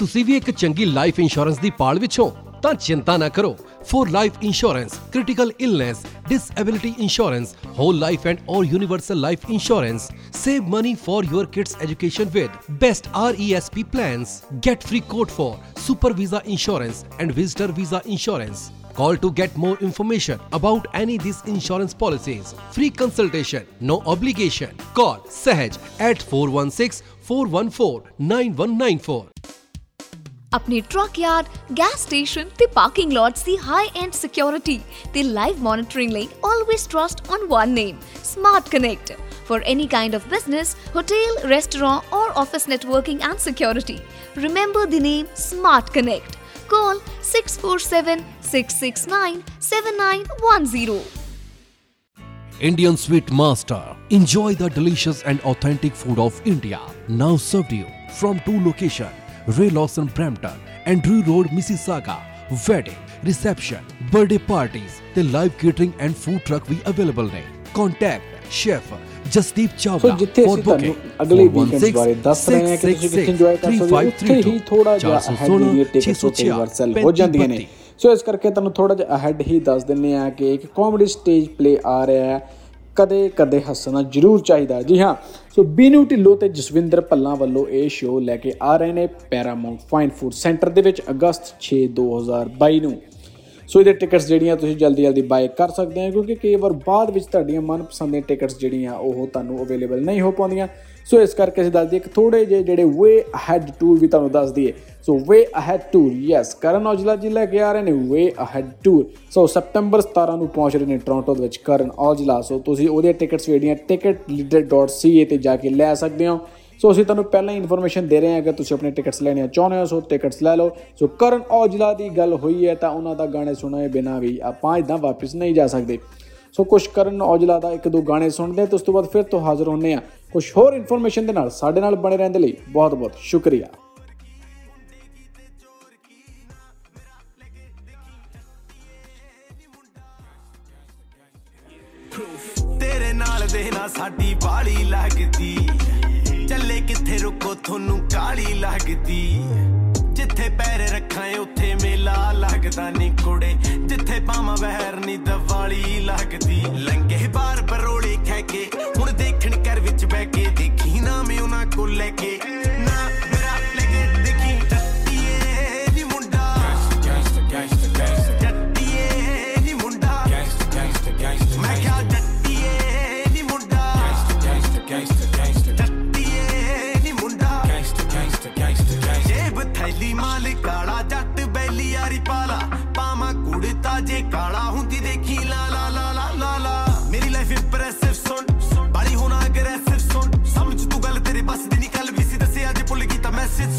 ਤੁਸੀਂ 0.00 0.24
ਵੀ 0.24 0.36
ਇੱਕ 0.36 0.50
ਚੰਗੀ 0.50 0.84
ਲਾਈਫ 0.84 1.18
ਇੰਸ਼ੋਰੈਂਸ 1.20 1.58
ਦੀ 1.58 1.70
ਪਾਲ 1.78 1.98
ਵਿੱਚ 1.98 2.18
ਹੋ 2.20 2.30
ਤਾਂ 2.62 2.72
ਚਿੰਤਾ 2.74 3.16
ਨਾ 3.16 3.28
ਕਰੋ 3.28 3.54
for 3.90 4.08
life 4.10 4.32
insurance 4.42 4.92
critical 5.12 5.50
illness 5.60 5.98
disability 6.28 6.92
insurance 6.98 7.54
whole 7.78 7.98
life 7.98 8.26
and 8.26 8.38
or 8.48 8.64
universal 8.64 9.20
life 9.20 9.44
insurance 9.50 10.08
save 10.34 10.68
money 10.68 10.94
for 11.04 11.26
your 11.26 11.46
kids 11.52 11.76
education 11.82 12.28
with 12.28 12.72
best 12.80 13.08
RESP 13.14 13.82
plans 13.92 14.40
get 14.66 14.86
free 14.86 15.00
quote 15.08 15.30
for 15.30 15.54
super 15.86 16.12
visa 16.12 16.40
insurance 16.46 17.04
and 17.20 17.32
visitor 17.32 17.72
visa 17.72 18.00
insurance 18.06 18.68
Call 18.94 19.16
to 19.16 19.28
get 19.32 19.52
more 19.56 19.76
information 19.80 20.40
about 20.52 20.88
any 20.94 21.18
these 21.18 21.38
insurance 21.46 21.94
policies. 21.94 22.50
Free 22.72 22.90
consultation, 22.92 23.70
no 23.82 24.02
obligation. 24.06 24.82
Call 24.94 25.22
Sahaj 25.30 25.78
at 26.02 26.24
416 26.24 27.02
414 27.22 28.02
9194. 28.18 29.59
ਆਪਣੀ 30.53 30.79
truck 30.89 31.19
yard 31.19 31.45
gas 31.79 32.03
station 32.03 32.49
ਤੇ 32.59 32.65
parking 32.75 33.11
lots 33.13 33.43
ਦੀ 33.43 33.57
high 33.67 33.87
end 34.03 34.13
security 34.13 34.79
ਤੇ 35.13 35.23
live 35.23 35.61
monitoring 35.63 36.11
ਲਈ 36.11 36.27
always 36.45 36.87
trust 36.87 37.29
on 37.31 37.47
one 37.49 37.73
name 37.73 37.99
smart 38.23 38.69
connect 38.69 39.25
for 39.47 39.61
any 39.63 39.87
kind 39.87 40.15
of 40.15 40.23
business, 40.29 40.75
hotel, 40.93 41.35
restaurant 41.49 42.03
or 42.11 42.23
office 42.35 42.65
networking 42.65 43.21
and 43.23 43.39
security. 43.39 44.01
Remember 44.35 44.85
the 44.87 44.99
name 44.99 45.27
Smart 45.35 45.91
Connect. 45.93 46.37
Call 46.67 46.99
647 47.21 48.25
669 48.41 49.43
7910. 49.59 51.03
Indian 52.61 52.97
Sweet 52.97 53.31
Master. 53.31 53.95
Enjoy 54.09 54.53
the 54.55 54.69
delicious 54.69 55.21
and 55.23 55.39
authentic 55.41 55.93
food 55.93 56.17
of 56.17 56.41
India. 56.45 56.79
Now 57.07 57.35
served 57.37 57.71
you 57.71 57.85
from 58.17 58.39
two 58.45 58.59
locations, 58.61 59.11
Ray 59.50 59.70
Lawson 59.70 60.06
Brampton 60.08 60.58
and 60.86 61.02
Drew 61.02 61.22
Road, 61.22 61.46
Mississauga. 61.48 62.18
Wedding, 62.68 62.96
reception, 63.24 63.84
birthday 64.12 64.38
parties, 64.38 65.00
the 65.14 65.24
live 65.24 65.56
catering 65.58 65.92
and 65.98 66.16
food 66.16 66.44
truck 66.44 66.68
ਵੀ 66.68 66.76
available 66.86 67.30
ਨੇ. 67.32 67.42
Contact 67.74 68.52
Chef 68.52 68.92
Jasdeep 69.32 69.76
Chawla 69.78 70.16
ਤੁਹਾਨੂੰ 70.26 70.62
booking 70.62 70.94
ਅਗਲੇ 71.22 71.48
weekends 71.48 71.90
ਬਾਰੇ 71.94 72.14
ਦੱਸ 72.24 72.48
ਰਹੇ 72.48 72.70
ਹਾਂ 72.70 72.76
ਕਿ 72.76 72.94
ਤੁਸੀਂ 72.94 73.08
ਕਿੱਥੇ 73.08 73.24
ਇੰਜੋਏ 73.24 73.56
ਕਰ 73.56 73.72
ਸਕਦੇ 73.72 73.90
ਹੋ 73.90 74.00
ਉੱਥੇ 74.08 74.40
ਹੀ 74.42 74.58
ਥੋੜਾ 74.68 74.96
ਜਿਹਾ 74.98 75.18
ਅਹੈਡ 75.18 75.58
ਦੀਆਂ 75.62 75.84
ਟਿਕਟਸ 75.84 76.24
ਕਈ 76.36 76.48
ਵਾਰ 76.50 76.66
ਸੈਲ 76.74 76.98
ਹੋ 77.02 77.12
ਜਾਂਦੀਆਂ 77.12 77.48
ਨੇ 77.48 77.66
ਸੋ 77.98 78.12
ਇਸ 78.12 78.22
ਕਰਕੇ 78.22 78.50
ਤੁਹਾਨੂੰ 78.50 78.72
ਥੋੜਾ 78.72 78.94
ਜਿਹਾ 78.94 79.16
ਅਹੈਡ 79.16 79.42
ਹੀ 79.46 79.60
ਦੱਸ 79.60 79.84
ਦਿੰਨੇ 79.84 80.14
ਆ 80.16 80.28
ਕਿ 80.38 80.52
ਇੱਕ 80.54 80.66
ਕਾਮੇਡੀ 80.76 81.06
ਸਟੇਜ 81.06 81.48
ਪਲੇ 81.58 81.76
ਆ 81.86 82.06
ਰਿਹਾ 82.06 82.24
ਹੈ 82.26 82.40
ਕਦੇ 82.96 83.30
ਕਦੇ 83.36 83.60
ਹੱਸਣਾ 83.60 84.02
ਜ਼ਰੂਰ 84.02 84.40
ਚਾਹੀਦਾ 84.40 84.74
ਹੈ। 84.74 84.82
ਜੀ 84.82 85.00
ਹਾਂ। 85.00 85.14
ਸੋ 85.56 85.62
ਬੀਨੂ 85.62 86.04
ਢਿੱਲੋਂ 86.04 86.36
ਤੇ 86.36 86.48
ਜਸਵਿੰਦਰ 86.48 87.00
ਭੱਲਾ 87.00 87.34
ਵੱਲੋਂ 87.34 87.66
ਇਹ 87.66 87.88
ਸ਼ੋਅ 87.88 88.20
ਲੈ 88.20 88.36
ਕੇ 88.36 88.52
ਆ 88.62 88.76
ਰਹੇ 88.76 88.92
ਨੇ 88.92 89.06
ਪੈਰਾਮਾਉਂਟ 89.30 89.80
ਫਾਈਨ 89.80 90.10
ਫੂਡ 90.10 90.32
ਸੈਂਟਰ 90.32 90.68
ਦੇ 90.68 90.82
ਵਿੱਚ 90.82 91.02
ਅਗਸਤ 91.10 91.54
6 91.62 91.80
2022 91.94 92.80
ਨੂੰ। 92.80 92.96
ਸੋ 93.68 93.80
ਇਹਦੇ 93.80 93.92
ਟਿਕਟਸ 93.92 94.26
ਜਿਹੜੀਆਂ 94.26 94.56
ਤੁਸੀਂ 94.56 94.76
ਜਲਦੀ 94.76 95.02
ਜਲਦੀ 95.02 95.22
ਬਾਏ 95.22 95.48
ਕਰ 95.48 95.68
ਸਕਦੇ 95.68 96.06
ਹੋ 96.06 96.10
ਕਿਉਂਕਿ 96.10 96.34
ਕਈ 96.34 96.54
ਵਾਰ 96.54 96.72
ਬਾਅਦ 96.72 97.10
ਵਿੱਚ 97.10 97.26
ਤੁਹਾਡੀਆਂ 97.26 97.60
ਮਨਪਸੰਦ 97.62 98.10
ਦੀਆਂ 98.10 98.22
ਟਿਕਟਸ 98.22 98.58
ਜਿਹੜੀਆਂ 98.58 98.94
ਉਹ 98.94 99.26
ਤੁਹਾਨੂੰ 99.26 99.62
ਅਵੇਲੇਬਲ 99.62 100.04
ਨਹੀਂ 100.04 100.20
ਹੋ 100.20 100.30
ਪਾਉਂਦੀਆਂ। 100.30 100.68
ਸੋ 101.10 101.20
ਇਸ 101.20 101.32
ਕਰਕੇ 101.34 101.60
ਅਸੀਂ 101.60 101.70
ਦੱਸ 101.72 101.88
ਦਈਏ 101.88 102.00
ਕਿ 102.00 102.10
ਥੋੜੇ 102.14 102.44
ਜਿਹੇ 102.44 102.62
ਜਿਹੜੇ 102.62 102.84
ਵੇ 102.98 103.20
ਅਹੈਡ 103.36 103.70
ਟੂਰ 103.80 103.98
ਵੀ 103.98 104.08
ਤੁਹਾਨੂੰ 104.08 104.30
ਦੱਸ 104.30 104.50
ਦਈਏ। 104.52 104.72
So 105.06 105.16
Way 105.28 105.42
Ahead 105.58 105.80
tour 105.92 106.12
yes 106.24 106.52
Karan 106.54 106.86
Aujla 106.86 107.16
ji 107.16 107.28
ਲੈ 107.28 107.44
ਕੇ 107.46 107.60
ਆ 107.60 107.72
ਰਹੇ 107.72 107.82
ਨੇ 107.82 107.92
Way 108.10 108.28
Ahead 108.42 108.68
tour 108.84 109.04
so 109.30 109.46
September 109.46 110.02
17 110.02 110.36
ਨੂੰ 110.36 110.48
ਪਹੁੰਚ 110.48 110.76
ਰਹੇ 110.76 110.86
ਨੇ 110.86 110.98
ਟੋਰਾਂਟੋ 111.06 111.34
ਦੇ 111.34 111.42
ਵਿੱਚ 111.42 111.56
ਕਰਨ 111.64 111.90
ਔਜਲਾ। 111.98 112.40
ਸੋ 112.40 112.58
ਤੁਸੀਂ 112.66 112.88
ਉਹਦੇ 112.88 113.12
ਟਿਕਟਸ 113.12 113.46
ਜਿਹੜੀਆਂ 113.46 113.76
ticketleader.ca 113.90 115.26
ਤੇ 115.30 115.38
ਜਾ 115.38 115.56
ਕੇ 115.56 115.70
ਲੈ 115.70 115.92
ਸਕਦੇ 115.94 116.28
ਹੋ। 116.28 116.38
ਸੋ 116.80 116.90
ਅਸੀਂ 116.92 117.04
ਤੁਹਾਨੂੰ 117.04 117.24
ਪਹਿਲਾਂ 117.24 117.54
ਹੀ 117.54 117.58
ਇਨਫੋਰਮੇਸ਼ਨ 117.58 118.06
ਦੇ 118.08 118.20
ਰਹੇ 118.20 118.34
ਹਾਂ 118.34 118.42
ਕਿ 118.42 118.52
ਤੁਸੀਂ 118.52 118.74
ਆਪਣੇ 118.76 118.90
ਟਿਕਟਸ 118.90 119.22
ਲੈਣੇ 119.22 119.48
ਚਾਹੁੰਦੇ 119.48 119.78
ਹੋ, 119.78 119.84
ਸੋ 119.84 120.00
ਟਿਕਟਸ 120.00 120.42
ਲੈ 120.42 120.56
ਲਓ। 120.56 120.70
ਸੋ 121.00 121.06
ਕਰਨ 121.18 121.42
ਔਜਲਾ 121.50 121.92
ਦੀ 121.94 122.08
ਗੱਲ 122.08 122.34
ਹੋਈ 122.34 122.66
ਹੈ 122.66 122.74
ਤਾਂ 122.74 122.90
ਉਹਨਾਂ 122.90 123.16
ਦਾ 123.16 123.26
ਗਾਣੇ 123.26 123.54
ਸੁਣੇ 123.54 123.88
ਬਿਨਾ 123.88 124.18
ਵੀ 124.18 124.38
ਆਪਾਂ 124.42 124.76
ਇਦਾਂ 124.78 124.98
ਵਾਪਸ 124.98 125.34
ਨਹੀਂ 125.34 125.54
ਜਾ 125.54 125.66
ਸਕਦੇ। 125.66 125.98
ਸੋ 126.52 126.64
ਕੁਝ 126.64 126.86
ਕਰਨ 126.94 127.20
ਔਜਲਾ 127.22 127.58
ਦਾ 127.58 127.70
ਇੱਕ 127.72 127.88
ਦੋ 127.88 128.00
ਗਾਣੇ 128.02 128.30
ਸੁਣਦੇ 128.30 128.60
ਹਾਂ 128.60 128.68
ਤੇ 128.68 128.76
ਉਸ 128.76 128.82
ਤੋਂ 128.82 128.94
ਬਾਅਦ 128.94 129.06
ਫਿਰ 129.06 129.22
ਤੋਂ 129.22 129.40
ਹਾਜ਼ਰ 129.40 129.68
ਹੁੰਨੇ 129.68 129.92
ਆ 129.94 130.00
ਕੁਝ 130.32 130.44
ਹੋਰ 130.56 130.72
ਇਨਫੋਰਮੇਸ਼ਨ 130.72 131.26
ਦੇ 131.26 131.32
ਨਾਲ 131.32 131.50
ਸਾਡੇ 131.50 131.80
ਨਾਲ 131.80 131.96
ਬਣੇ 131.96 132.16
ਰਹਿਣ 132.16 132.30
ਦੇ 132.30 132.38
ਲਈ 132.38 132.56
ਬਹੁਤ 132.68 132.94
ਬਹੁਤ 132.94 133.14
ਸ਼ੁਕਰੀਆ। 133.18 133.66
ਤੇਰੇ 142.80 143.12
ਨਾਲ 143.12 143.46
ਦੇ 143.52 143.70
ਨਾ 143.70 143.88
ਸਾਡੀ 143.88 144.34
ਬਾਲੀ 144.34 144.84
ਲੱਗਦੀ। 144.84 145.56
ਚੱਲੇ 146.46 146.80
ਕਿੱਥੇ 146.80 147.18
ਰੁਕੋ, 147.18 147.54
ਤੁਹਾਨੂੰ 147.54 147.98
ਕਾਲੀ 148.08 148.54
ਲੱਗਦੀ। 148.54 149.42
ਜਿੱਥੇ 150.12 150.48
ਪੈਰ 150.48 150.88
ਰੱਖਾਂ 150.90 151.38
ਉੱਥੇ 151.38 151.74
ਮੇਲਾ 151.74 152.32
ਲੱਗਦਾ 152.32 152.90
ਨੀ 152.90 153.10
ਕੁੜੇ। 153.24 153.54
ਜਿੱਥੇ 153.80 154.20
ਪਾਵਾਂ 154.20 154.56
ਵਹਿਰ 154.60 154.96
ਨੀ 155.06 155.16
ਦਵਾਲੀ 155.16 156.00
ਲੱਗਦੀ। 156.00 156.60
ਲੰਗੇ 156.72 157.28
ਬਾਰ 157.28 157.62
ਬਰੋਲੇ 157.62 158.16
ਖੈ 158.26 158.40
ਕੇ 158.40 158.66
ਉਹਨਾਂ 162.00 162.12
ਕੋਲ 162.12 162.39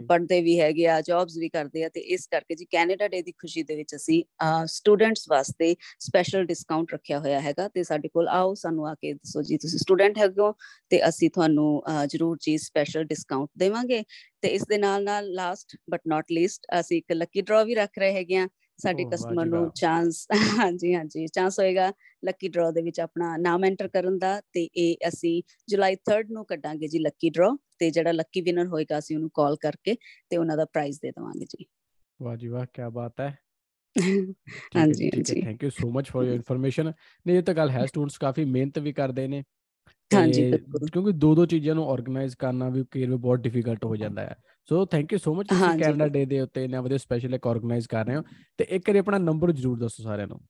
ਪੜ੍ਹਦੇ 0.09 0.41
ਵੀ 0.41 0.59
ਹੈਗੇ 0.61 0.87
ਆ 0.89 1.01
ਜੌਬਸ 1.01 1.37
ਵੀ 1.39 1.49
ਕਰਦੇ 1.49 1.85
ਆ 1.85 1.89
ਤੇ 1.89 2.01
ਇਸ 2.15 2.27
ਕਰਕੇ 2.27 2.55
ਜੀ 2.55 2.65
ਕੈਨੇਡਾ 2.67 3.09
ਡੇ 3.09 3.23
ਦੀ 3.23 3.33
ਖੁਸ਼ੀ 3.33 3.63
ਦੇ 3.63 3.77
ਵਿੱਚ 3.77 3.95
ਅਸੀਂ 3.97 4.23
ਸਟੂਡੈਂਟਸ 4.69 5.25
ਵਾਸਤੇ 5.29 5.75
ਸਪੈਸ਼ਲ 6.01 6.45
ਡਿਸਕਾਊਂਟ 6.45 6.93
ਰੱਖਿਆ 6.93 7.19
ਹੋਇਆ 7.19 7.41
ਹੈਗਾ 7.41 7.69
ਤੇ 7.69 7.83
ਸਾਡੇ 7.83 8.09
ਕੋਲ 8.09 8.29
ਆਓ 8.31 8.55
ਸਾਨੂੰ 8.55 8.89
ਆ 8.89 8.95
ਕੇ 8.95 9.13
ਦੱਸੋ 9.15 9.43
ਜੀ 9.43 9.57
ਤੁਸੀਂ 9.59 9.79
ਸਟੂਡੈਂਟ 9.79 10.19
ਹੈਗੇ 10.19 10.41
ਹੋ 10.41 10.53
ਤੇ 10.91 11.01
ਅਸੀਂ 11.09 11.31
ਤੁਹਾਨੂੰ 11.31 11.83
ਜ਼ਰੂਰ 12.09 12.39
ਜੀ 12.41 12.57
ਸਪੈਸ਼ਲ 12.59 13.05
ਡਿਸਕਾਊਂਟ 13.05 13.49
ਦੇਵਾਂਗੇ 13.57 14.03
ਤੇ 14.43 14.49
ਇਸ 14.49 14.63
ਦੇ 14.69 14.79
ਨਾਲ 14.79 15.05
ਨਾਲ 15.05 15.33
ਲਾਸਟ 15.33 15.77
ਬਟ 15.91 16.01
ਨਾਟ 16.07 16.33
ਲੀਸਟ 16.33 16.67
ਅਸੀਂ 16.81 16.99
ਇੱਕ 16.99 17.13
ਲੱਕੀ 17.13 17.43
ਡਰਾ 17.43 17.63
ਵੀ 17.65 17.75
ਰੱਖ 17.75 17.99
ਰਹੇ 17.99 18.13
ਹੈਗੇ 18.13 18.37
ਆ 18.37 18.47
ਸਾਡੇ 18.79 19.05
ਕਸਟਮਰ 19.05 19.47
ਨੂੰ। 19.47 19.71
ਚਾਂਸ 19.75 20.27
ਹਾਂਜੀ 20.67 20.95
ਹਾਂਜੀ 20.95 21.27
ਚਾਂਸ 21.27 21.59
ਹੋਏਗਾ 21.61 21.93
ਲੱਕੀ 22.25 22.49
ਡਰਾ 22.49 22.71
ਦੇ 22.71 22.83
ਵਿੱਚ 22.83 23.01
ਆਪਣਾ 23.01 23.37
ਨਾਮ 23.37 23.65
ਐਂਟਰ 23.65 23.89
ਕਰਨ 23.89 24.19
ਦਾ 24.19 24.41
ਤੇ 24.53 24.69
ਇਹ 24.77 25.09
ਅਸੀਂ 25.09 25.43
ਜੁਲਾਈ 25.69 25.97
3rd 26.11 26.33
ਨੂੰ 26.33 26.45
ਕੱਢਾਂਗੇ 26.45 26.89
ਜੀ 26.89 26.99
ਲੱਕੀ 26.99 27.31
ਡਰਾ 27.31 27.57
ਤੇ 27.79 27.91
ਜਿਹੜਾ 27.91 28.13
ਲੱਕੀ 28.13 28.41
ਵਿਨਰ 28.41 28.67
ਹੋਏਗਾ 28.67 28.99
ਅਸੀਂ 28.99 29.17
ਉਹਨੂੰ 29.17 29.31
ਕਾਲ 29.35 29.57
ਕਰਕੇ 29.57 29.97
ਤੇ 30.31 30.37
ਉਹਨਾਂ 30.37 30.57
ਦਾ 30.57 30.65
ਪ੍ਰਾਈਜ਼ 30.65 30.99
ਦੇ 31.03 31.11
ਦੇਵਾਂਗੇ 31.11 31.45
ਜੀ। 31.45 31.65
ਵਾਹ 32.21 32.37
ਜੀ 32.37 32.49
ਵਾਹ 32.49 32.67
ਕੀ 32.67 32.83
ਬਾਤ 32.93 33.21
ਹੈ। 33.21 33.39
ਹਾਂਜੀ 34.77 35.11
ਹਾਂਜੀ। 35.11 35.41
Thank 35.43 35.63
you 35.65 35.71
so 35.71 35.91
much 35.91 36.11
for 36.11 36.25
your 36.25 36.35
information 36.35 36.93
ਨਹੀਂ 37.27 37.37
ਇਹ 37.37 37.43
ਤਾਂ 37.43 37.55
ਗੱਲ 37.55 37.71
ਹੈ 37.71 37.87
ਸਟੂਡੈਂਟਸ 37.87 38.19
ਕਾਫੀ 38.19 38.45
ਮਿਹਨਤ 38.45 38.79
ਵੀ 38.79 38.93
ਕਰਦੇ 38.93 39.27
ਨੇ 39.29 39.43
ਹਾਂਜੀ। 40.11 40.51
ਕਿਉਂਕਿ 40.93 41.13
ਦੋ 41.13 41.35
ਦੋ 41.35 41.47
ਚੀਜ਼ਾਂ 41.47 41.75
ਨੂੰ 41.75 41.91
ਆਰਗੇਨਾਈਜ਼ 41.91 42.37
ਕਰਨਾ 42.37 42.69
ਵੀ 42.69 42.85
ਕਈ 42.91 43.07
ਵਾਰ 43.07 43.17
ਬਹੁਤ 43.17 43.41
ਡਿਫਿਕਲਟ 43.41 43.85
ਹੋ 43.85 43.97
ਜਾਂਦਾ 43.97 44.23
ਹੈ। 44.23 44.37
So 44.69 44.85
thank 44.85 45.13
you 45.13 45.19
so 45.19 45.35
much 45.35 45.49
ਤੁਸੀਂ 45.49 45.79
ਕੈਨੇਡਾ। 45.79 46.07
ਡੇ 46.09 46.25
ਦੇ 46.25 46.41
ਉੱਤੇ 46.41 46.65
ਇੰਨਾ 46.65 46.81
ਵਧੀਆ 46.81 46.99
ਸਪੈਸ਼ਲ 46.99 47.35
ਇੱਕ 47.35 47.47
ਆਰਗੇਨਾਈਜ਼ 47.47 47.89
ਕਰ 47.89 48.07
ਰਹੇ 48.07 48.17
ਹੋ 48.17 48.23
ਤੇ 48.59 48.67
ਇੱਕ 48.69 48.89
ਵਾਰੀ 48.91 48.99
ਆਪਣਾ 48.99 49.19
ਨੰਬਰ 49.19 49.53
ਜ਼ਰੂਰ 49.53 49.79
ਦੱਸੋ 49.79 50.03
ਸਾਰਿਆਂ 50.03 50.27
ਨੂੰ 50.27 50.41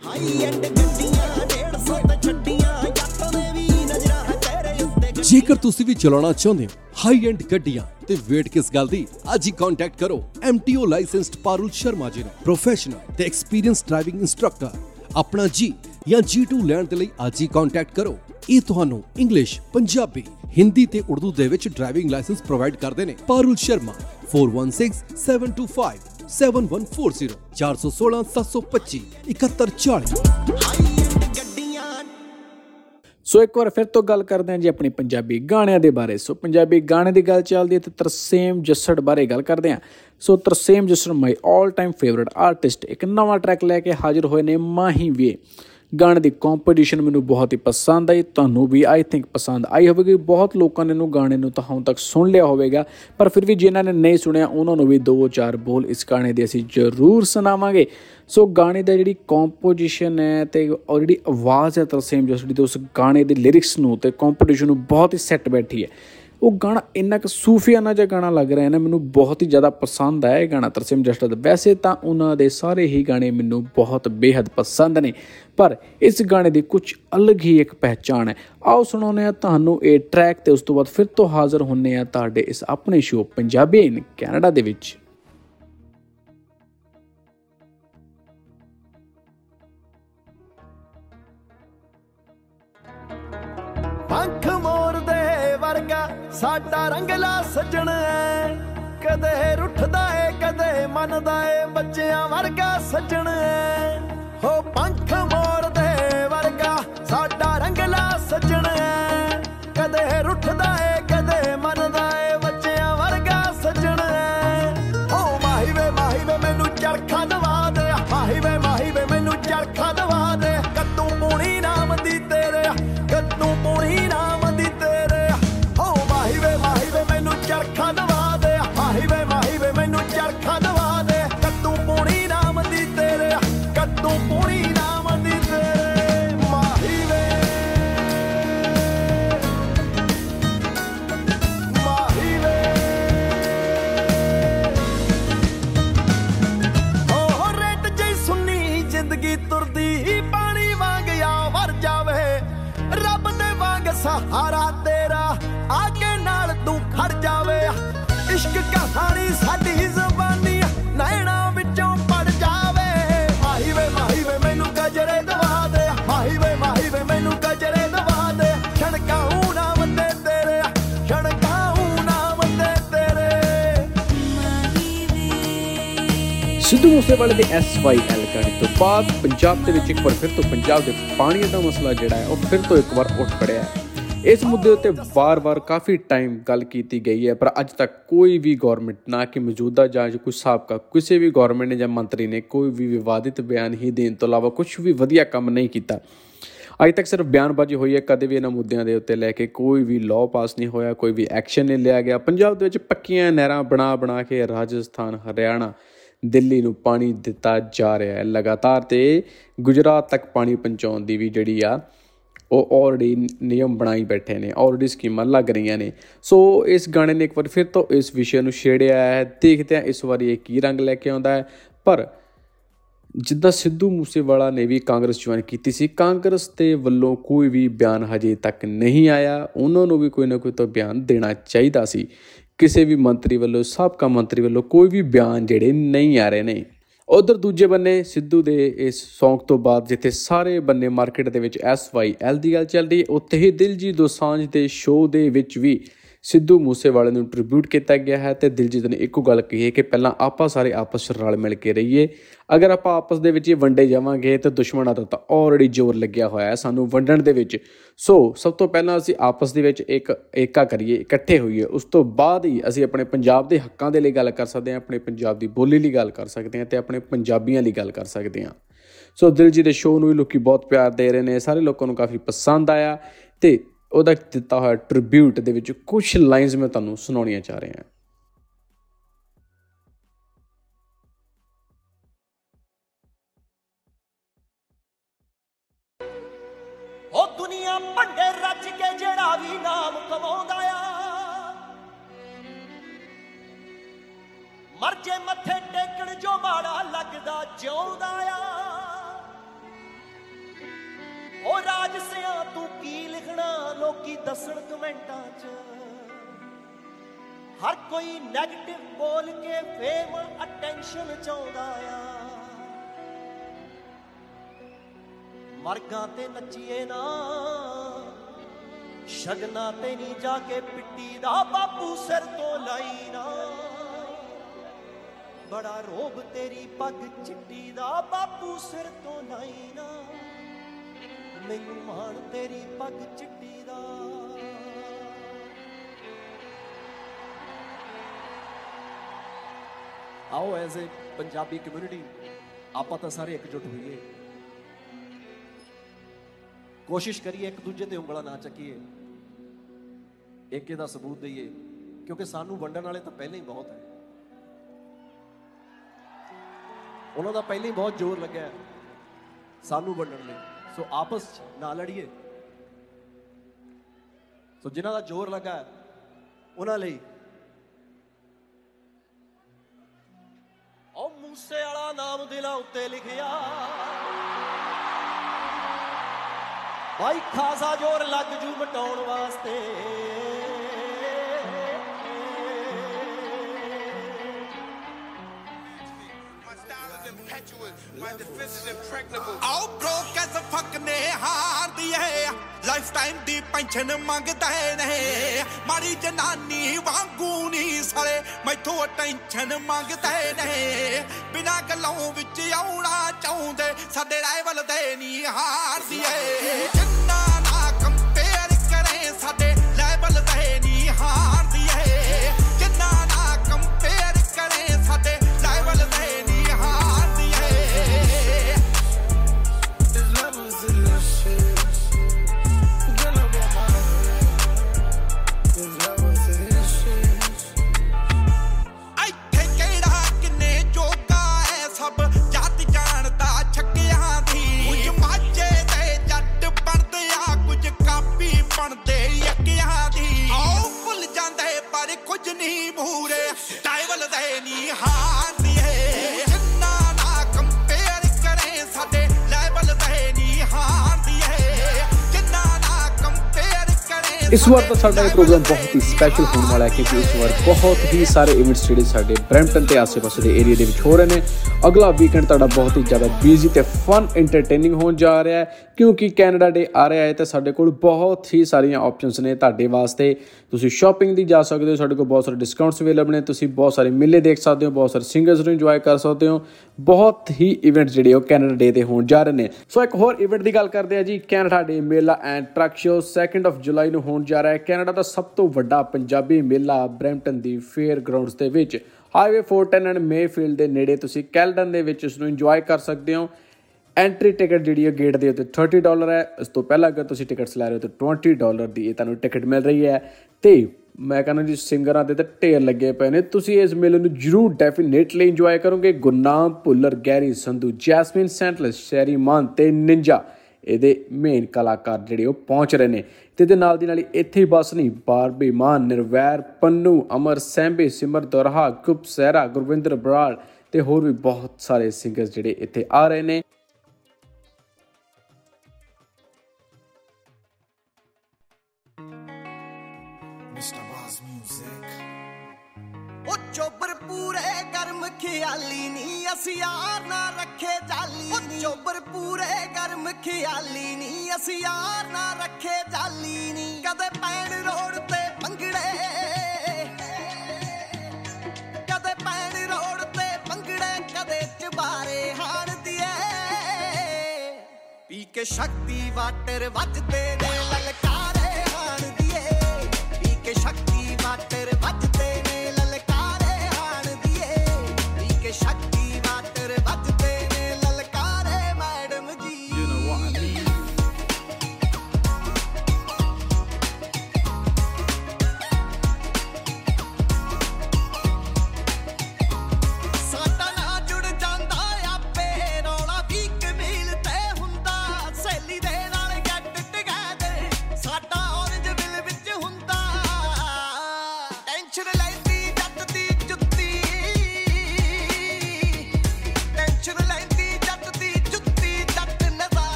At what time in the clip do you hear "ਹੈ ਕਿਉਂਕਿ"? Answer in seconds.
456.64-456.96, 465.38-466.08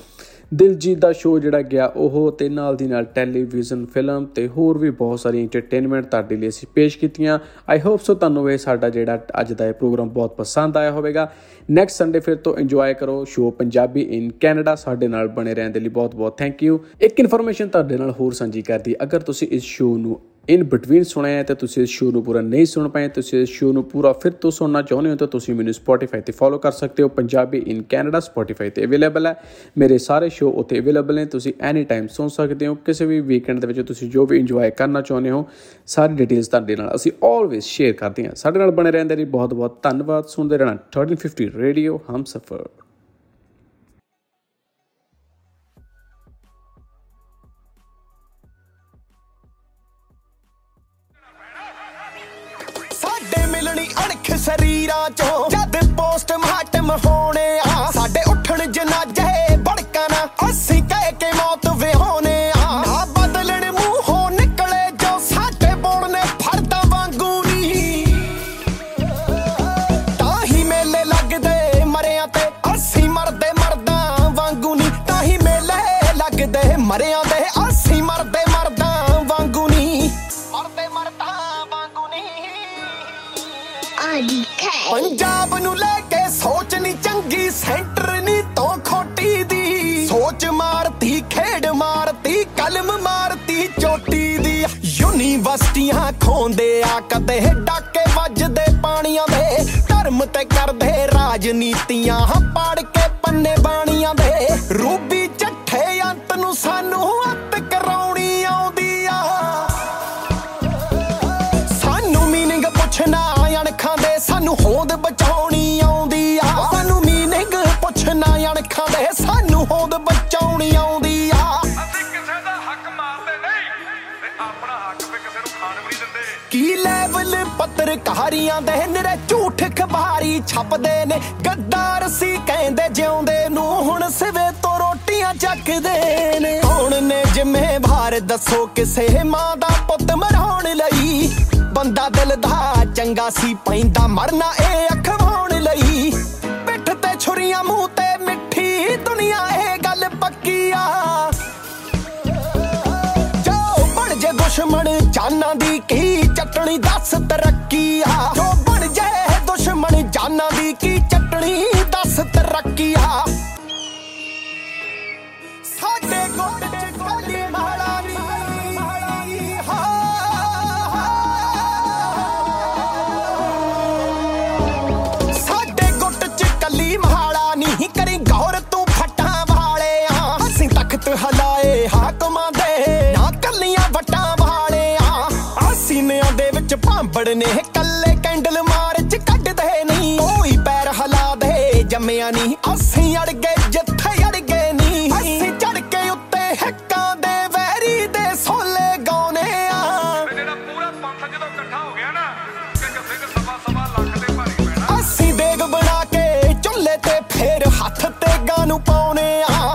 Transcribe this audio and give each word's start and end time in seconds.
ਦਿਲਜੀਤ 0.51 0.97
ਦਾ 0.99 1.11
ਸ਼ੋਅ 1.11 1.39
ਜਿਹੜਾ 1.39 1.61
ਗਿਆ, 1.61 1.85
ਉਹ 1.85 2.31
ਤੇ 2.31 2.47
ਨਾਲ 2.49 2.75
ਦੀ 2.75 2.87
ਨਾਲ 2.87 3.05
ਟੈਲੀਵਿਜ਼ਨ 3.15 3.85
ਫਿਲਮ 3.85 4.25
ਤੇ 4.25 4.47
ਹੋਰ 4.47 4.77
ਵੀ 4.77 4.89
ਬਹੁਤ 4.91 5.19
ਸਾਰੀ 5.19 5.41
ਐਂਟਰਟੇਨਮੈਂਟ 5.41 6.05
ਤੁਹਾਡੇ 6.05 6.35
ਲਈ 6.35 6.47
ਅਸੀਂ 6.47 6.67
ਪੇਸ਼ 6.73 6.97
ਕੀਤੀਆਂ। 6.97 7.37
ਆਈ 7.69 7.79
ਹੋਪ 7.79 8.01
ਸੋ 8.01 8.13
ਤੁਹਾਨੂੰ 8.13 8.49
ਇਹ 8.51 8.57
ਸਾਡਾ 8.57 8.89
ਜਿਹੜਾ 8.89 9.19
ਅੱਜ 9.41 9.53
ਦਾ 9.53 9.67
ਇਹ 9.67 9.73
ਪ੍ਰੋਗਰਾਮ 9.73 10.09
ਬਹੁਤ 10.09 10.35
ਪਸੰਦ 10.37 10.77
ਆਇਆ 10.77 10.91
ਹੋਵੇਗਾ। 10.91 11.27
ਨੈਕਸਟ 11.71 11.97
ਸੰਡੇ 11.97 12.19
ਫਿਰ 12.19 12.35
ਤੋਂ 12.35 12.55
ਇੰਜੋਏ 12.57 12.93
ਕਰੋ 12.93 13.23
ਸ਼ੋਅ 13.25 13.51
ਪੰਜਾਬੀ 13.51 14.01
ਇਨ 14.11 14.29
ਕੈਨੇਡਾ 14.39 14.75
ਸਾਡੇ 14.75 15.07
ਨਾਲ 15.07 15.27
ਬਣੇ 15.27 15.53
ਰਹਿਣ 15.53 15.71
ਦੇ 15.71 15.79
ਲਈ 15.79 15.89
ਬਹੁਤ 15.89 16.15
ਬਹੁਤ 16.15 16.37
ਥੈਂਕ 16.37 16.63
ਯੂ 16.63 16.79
ਇੱਕ 17.01 17.19
ਇਨਫੋਰਮੇਸ਼ਨ 17.19 17.67
ਤੁਹਾਡੇ 17.67 17.97
ਨਾਲ 17.97 18.11
ਹੋਰ 18.19 18.33
ਸਾਂਝੀ 18.33 18.61
ਕਰਦੀ, 18.61 18.95
ਅਗਰ 19.03 19.19
ਤੁਸੀਂ 19.19 19.47
ਇਸ 19.47 19.63
ਸ਼ੋਅ 19.63 19.97
ਨੂੰ 19.97 20.19
ਇਨ 20.49 20.63
ਬਿਟਵੀਨ 20.63 21.03
ਸੁਣਿਆ 21.03 21.37
ਹੈ 21.37 21.43
ਤਾਂ 21.43 21.55
ਤੁਸੀਂ 21.55 21.83
ਇਸ 21.83 21.89
ਸ਼ੋਅ 21.89 22.11
ਨੂੰ 22.11 22.23
ਪੂਰਾ 22.23 22.41
ਨਹੀਂ 22.41 22.65
ਸੁਣ 22.65 22.89
ਪਾਏ, 22.89 23.07
ਤੁਸੀਂ 23.07 23.41
ਇਸ 23.41 23.49
ਸ਼ੋਅ 23.49 23.73
ਨੂੰ 23.73 23.83
ਪੂਰਾ 23.83 24.13
ਫਿਰ 24.13 24.31
ਤੋਂ 24.31 24.51
ਸੁਣਨਾ 24.51 24.81
ਚਾਹੁੰਦੇ 24.81 25.09
ਹੋ 25.09 25.15
ਤਾਂ 25.15 25.27
ਤੁਸੀਂ 25.27 25.55
ਮੈਨੂੰ 25.55 25.73
Spotify 25.73 26.23
ਤੇ 26.25 26.31
ਫੋਲੋ 26.31 26.57
ਕਰ 26.57 26.71
ਸਕਦੇ 26.71 27.03
ਹੋ। 27.03 27.07
ਪੰਜਾਬੀ 27.07 27.63
ਇਨ 27.67 27.83
ਕੈਨੇਡਾ 27.83 28.17
Spotify 28.17 28.71
ਤੇ 28.75 28.85
ਅਵੇਲੇਬਲ 28.85 29.27
ਹੈ। 29.27 29.43
ਮੇਰੇ 29.77 29.97
ਸਾਰੇ 29.97 30.29
ਸ਼ੋਅ 30.29 30.53
ਉੱਤੇ 30.53 30.79
ਅਵੇਲੇਬਲ 30.79 31.15
ਨੇ, 31.15 31.25
ਤੁਸੀਂ 31.25 31.53
ਐਨੀ 31.61 31.83
ਟਾਈਮ 31.83 32.07
ਸੁਣ 32.07 32.27
ਸਕਦੇ 32.27 32.67
ਹੋ। 32.67 32.75
ਕਿਸੇ 32.75 33.05
ਵੀ 33.05 33.21
ਵੀਕਐਂਡ 33.21 33.59
ਦੇ 33.59 33.67
ਵਿੱਚ 33.67 33.81
ਤੁਸੀਂ 33.81 34.09
ਜੋ 34.11 34.25
ਵੀ 34.25 34.39
ਇੰਜੋਏ 34.39 34.69
ਕਰਨਾ 34.69 35.01
ਚਾਹੁੰਦੇ 35.01 35.29
ਹੋ, 35.29 35.47
ਸਾਰੀ 35.87 36.13
ਡਿਟੇਲਸ 36.13 36.47
ਤੁਹਾਡੇ 36.47 36.75
ਨਾਲ 36.75 36.95
ਅਸੀਂ 36.95 37.11
ਆਲਵੇਸ 37.23 37.63
ਸ਼ੇਅਰ 37.63 37.93
ਕਰਦੇ 37.93 38.25
ਹਾਂ। 38.25 38.35
ਸਾਡੇ 38.35 38.59
ਨਾਲ 38.59 38.71
ਬਣੇ 38.71 38.91
ਰਹਿਣ 38.91 39.05
ਦੇ 39.05 39.15
ਲਈ 39.15 39.25
ਬਹੁਤ 39.25 39.53
ਬਹੁਤ 39.53 39.83
ਧੰਨਵਾਦ। 39.83 40.25
ਸੁਣਦੇ 40.25 40.57
ਰਹਿਣਾ 40.57 40.77
1350 40.91 41.49
ਰੇਡੀਓ 41.55 42.01
ਹਮਸਫਰ। 42.15 42.69
ਸਰੀਰਾਂ 54.51 55.09
ਚੋਂ 55.09 55.49
ਜਦ 55.49 55.75
ਪੋਸਟਮਾਰਟਮ 55.97 56.89
ਹੋਣੇ 57.05 57.47
ਆ 57.59 57.89
ਸਾਡੇ 57.93 58.21
ਉੱਠਣ 58.31 58.65
ਜਨਾਜੇ 58.71 59.20
ਯੂਨੀਵਰਸਿਟੀਆਂ 95.31 96.11
ਖੋਂਦੇ 96.21 96.81
ਆ, 96.83 96.99
ਕਦੇ 97.09 97.39
ਡਾਕੇ 97.65 97.99
ਵੱਜਦੇ 98.15 98.65
ਪਾਣੀਆਂ 98.83 99.25
ਦੇ, 99.27 99.63
ਧਰਮ 99.89 100.23
ਤੇ 100.25 100.43
ਕਰਦੇ 100.45 100.91
ਰਾਜਨੀਤੀਆਂ 101.07 102.19
ਪੜ 102.55 102.81
ਕੇ 102.81 103.07
ਪੰਨੇ 103.23 103.55
ਬਾਣੀਆਂ 103.61 104.13
ਪੱਤਰਕਾਰੀਆਂ 127.91 128.61
ਦੇ 128.61 128.85
ਨਿਰੇ 128.87 129.15
ਝੂਠ 129.29 129.63
ਖਬਾਰੀ 129.79 130.41
ਛਪਦੇ 130.47 131.05
ਨੇ। 131.05 131.19
ਗੱਦਾਰ 131.45 132.07
ਸੀ 132.09 132.37
ਕਹਿੰਦੇ 132.47 132.87
ਜਿਉਂਦੇ 132.91 133.49
ਨੂੰ, 133.49 133.65
ਹੁਣ 133.83 134.07
ਸਿਵੇ 134.09 134.45
ਤੋਂ 134.61 134.77
ਰੋਟੀਆਂ 134.79 135.33
ਚੱਕਦੇ 135.33 136.39
ਨੇ। 136.39 136.59
ਕੌਣ 136.59 137.03
ਨੇ 137.03 137.23
ਜ਼ਿੰਮੇਵਾਰ, 137.33 138.19
ਦੱਸੋ 138.19 138.65
ਕਿਸੇ 138.75 139.07
ਮਾਂ 139.23 139.57
ਦਾ 139.57 139.67
ਪੁੱਤ 139.87 140.11
ਮਰਾਉਣ 140.11 140.75
ਲਈ? 140.75 141.33
ਬੰਦਾ 141.73 142.07
ਦਿਲ 142.09 142.35
ਦਾ 142.35 142.85
ਚੰਗਾ 142.95 143.29
ਸੀ, 143.29 143.53
ਪੈਂਦਾ 143.65 144.07
ਮਰਨਾ 144.07 144.51
ਇਹ 144.61 144.87
ਅਖਵਾਉਣ 144.95 145.59
ਲਈ। 145.59 146.11
ਪਿੱਠ 146.67 146.89
ਤੇ 146.89 147.19
ਛੁਰੀਆਂ, 147.19 147.63
ਮੂੰਹ 147.63 147.87
ਤੇ 147.87 148.17
ਮਿੱਠੀ 148.25 148.95
ਦੁਨੀਆ, 148.95 149.47
ਇਹ 149.57 149.77
ਗੱਲ 149.77 150.09
ਪੱਕੀ 150.21 150.71
ਆ। 150.71 151.31
ਜੋ 153.45 153.85
ਬਣ 153.95 154.15
ਜੇ 154.15 154.31
ਦੁਸ਼ਮਣ, 154.31 154.89
ਜਾਨਾਂ 155.11 155.55
ਦੀ 155.55 155.70
ਕੀ 156.71 156.77
ਦੱਸ 156.77 157.09
ਤਰੱਕੀ 157.29 158.01
ਆ। 158.01 158.50
ਨੇ 187.35 187.45
ਕੱਲੇ 187.75 188.15
ਕੈਂਡਲ 188.23 188.61
ਮਾਰਚ 188.63 189.15
ਕੱਢਦੇ 189.17 189.83
ਨਹੀਂ। 189.83 190.17
ਕੋਈ 190.19 190.57
ਪੈਰ 190.65 190.87
ਹਲਾ 191.01 191.33
ਦੇ 191.35 191.83
ਜੰਮਿਆ 191.83 192.29
ਨਹੀਂ। 192.31 192.55
ਅਸੀਂ 192.73 193.15
ਅੜ 193.17 193.29
ਗਏ 193.31 193.69
ਜਿੱਥੇ 193.69 194.23
ਅੜ 194.27 194.35
ਗਏ 194.39 194.71
ਨਹੀਂ। 194.73 195.11
ਅਸੀਂ 195.19 195.51
ਚੜ 195.53 195.77
ਕੇ 195.91 196.09
ਉੱਤੇ 196.09 196.39
ਹੱਕਾਂ 196.65 197.15
ਦੇ 197.15 197.35
ਵੈਰੀ 197.53 198.07
ਦੇ 198.07 198.35
ਸੋਲੇ 198.43 198.97
ਗਾਉਨੇ 199.07 199.41
ਆ 199.67 200.25
ਜਿਹੜਾ 200.35 200.55
ਪੂਰਾ 200.55 200.91
ਪੰਥ 201.01 201.29
ਜਦੋਂ 201.33 201.47
ਇਕੱਠਾ 201.47 201.77
ਹੋ 201.79 201.93
ਗਿਆ 201.95 202.11
ਨਾ 202.11 202.25
ਤੇ 202.73 202.87
ਕਿਸੇ 202.87 203.19
ਦੇ 203.19 203.27
ਸਵਾ 203.35 203.57
ਸਵਾ 203.67 203.87
ਲੱਖ 203.97 204.17
ਦੇ 204.19 204.33
ਭਾਰੀ 204.37 204.65
ਪੈਣਾ। 204.65 204.99
ਅਸੀਂ 204.99 205.33
ਦੇਗ 205.33 205.63
ਬਣਾ 205.63 206.03
ਕੇ 206.13 206.53
ਚੁੱਲ੍ਹੇ 206.63 206.97
ਤੇ 206.97 207.19
ਫੇਰ 207.33 207.67
ਹੱਥ 207.81 208.05
ਤੇ 208.21 208.37
ਗਾਂ 208.49 208.65
ਨੂੰ 208.67 208.81
ਪਾਉਨੇ 208.81 209.41
ਆ 209.43 209.70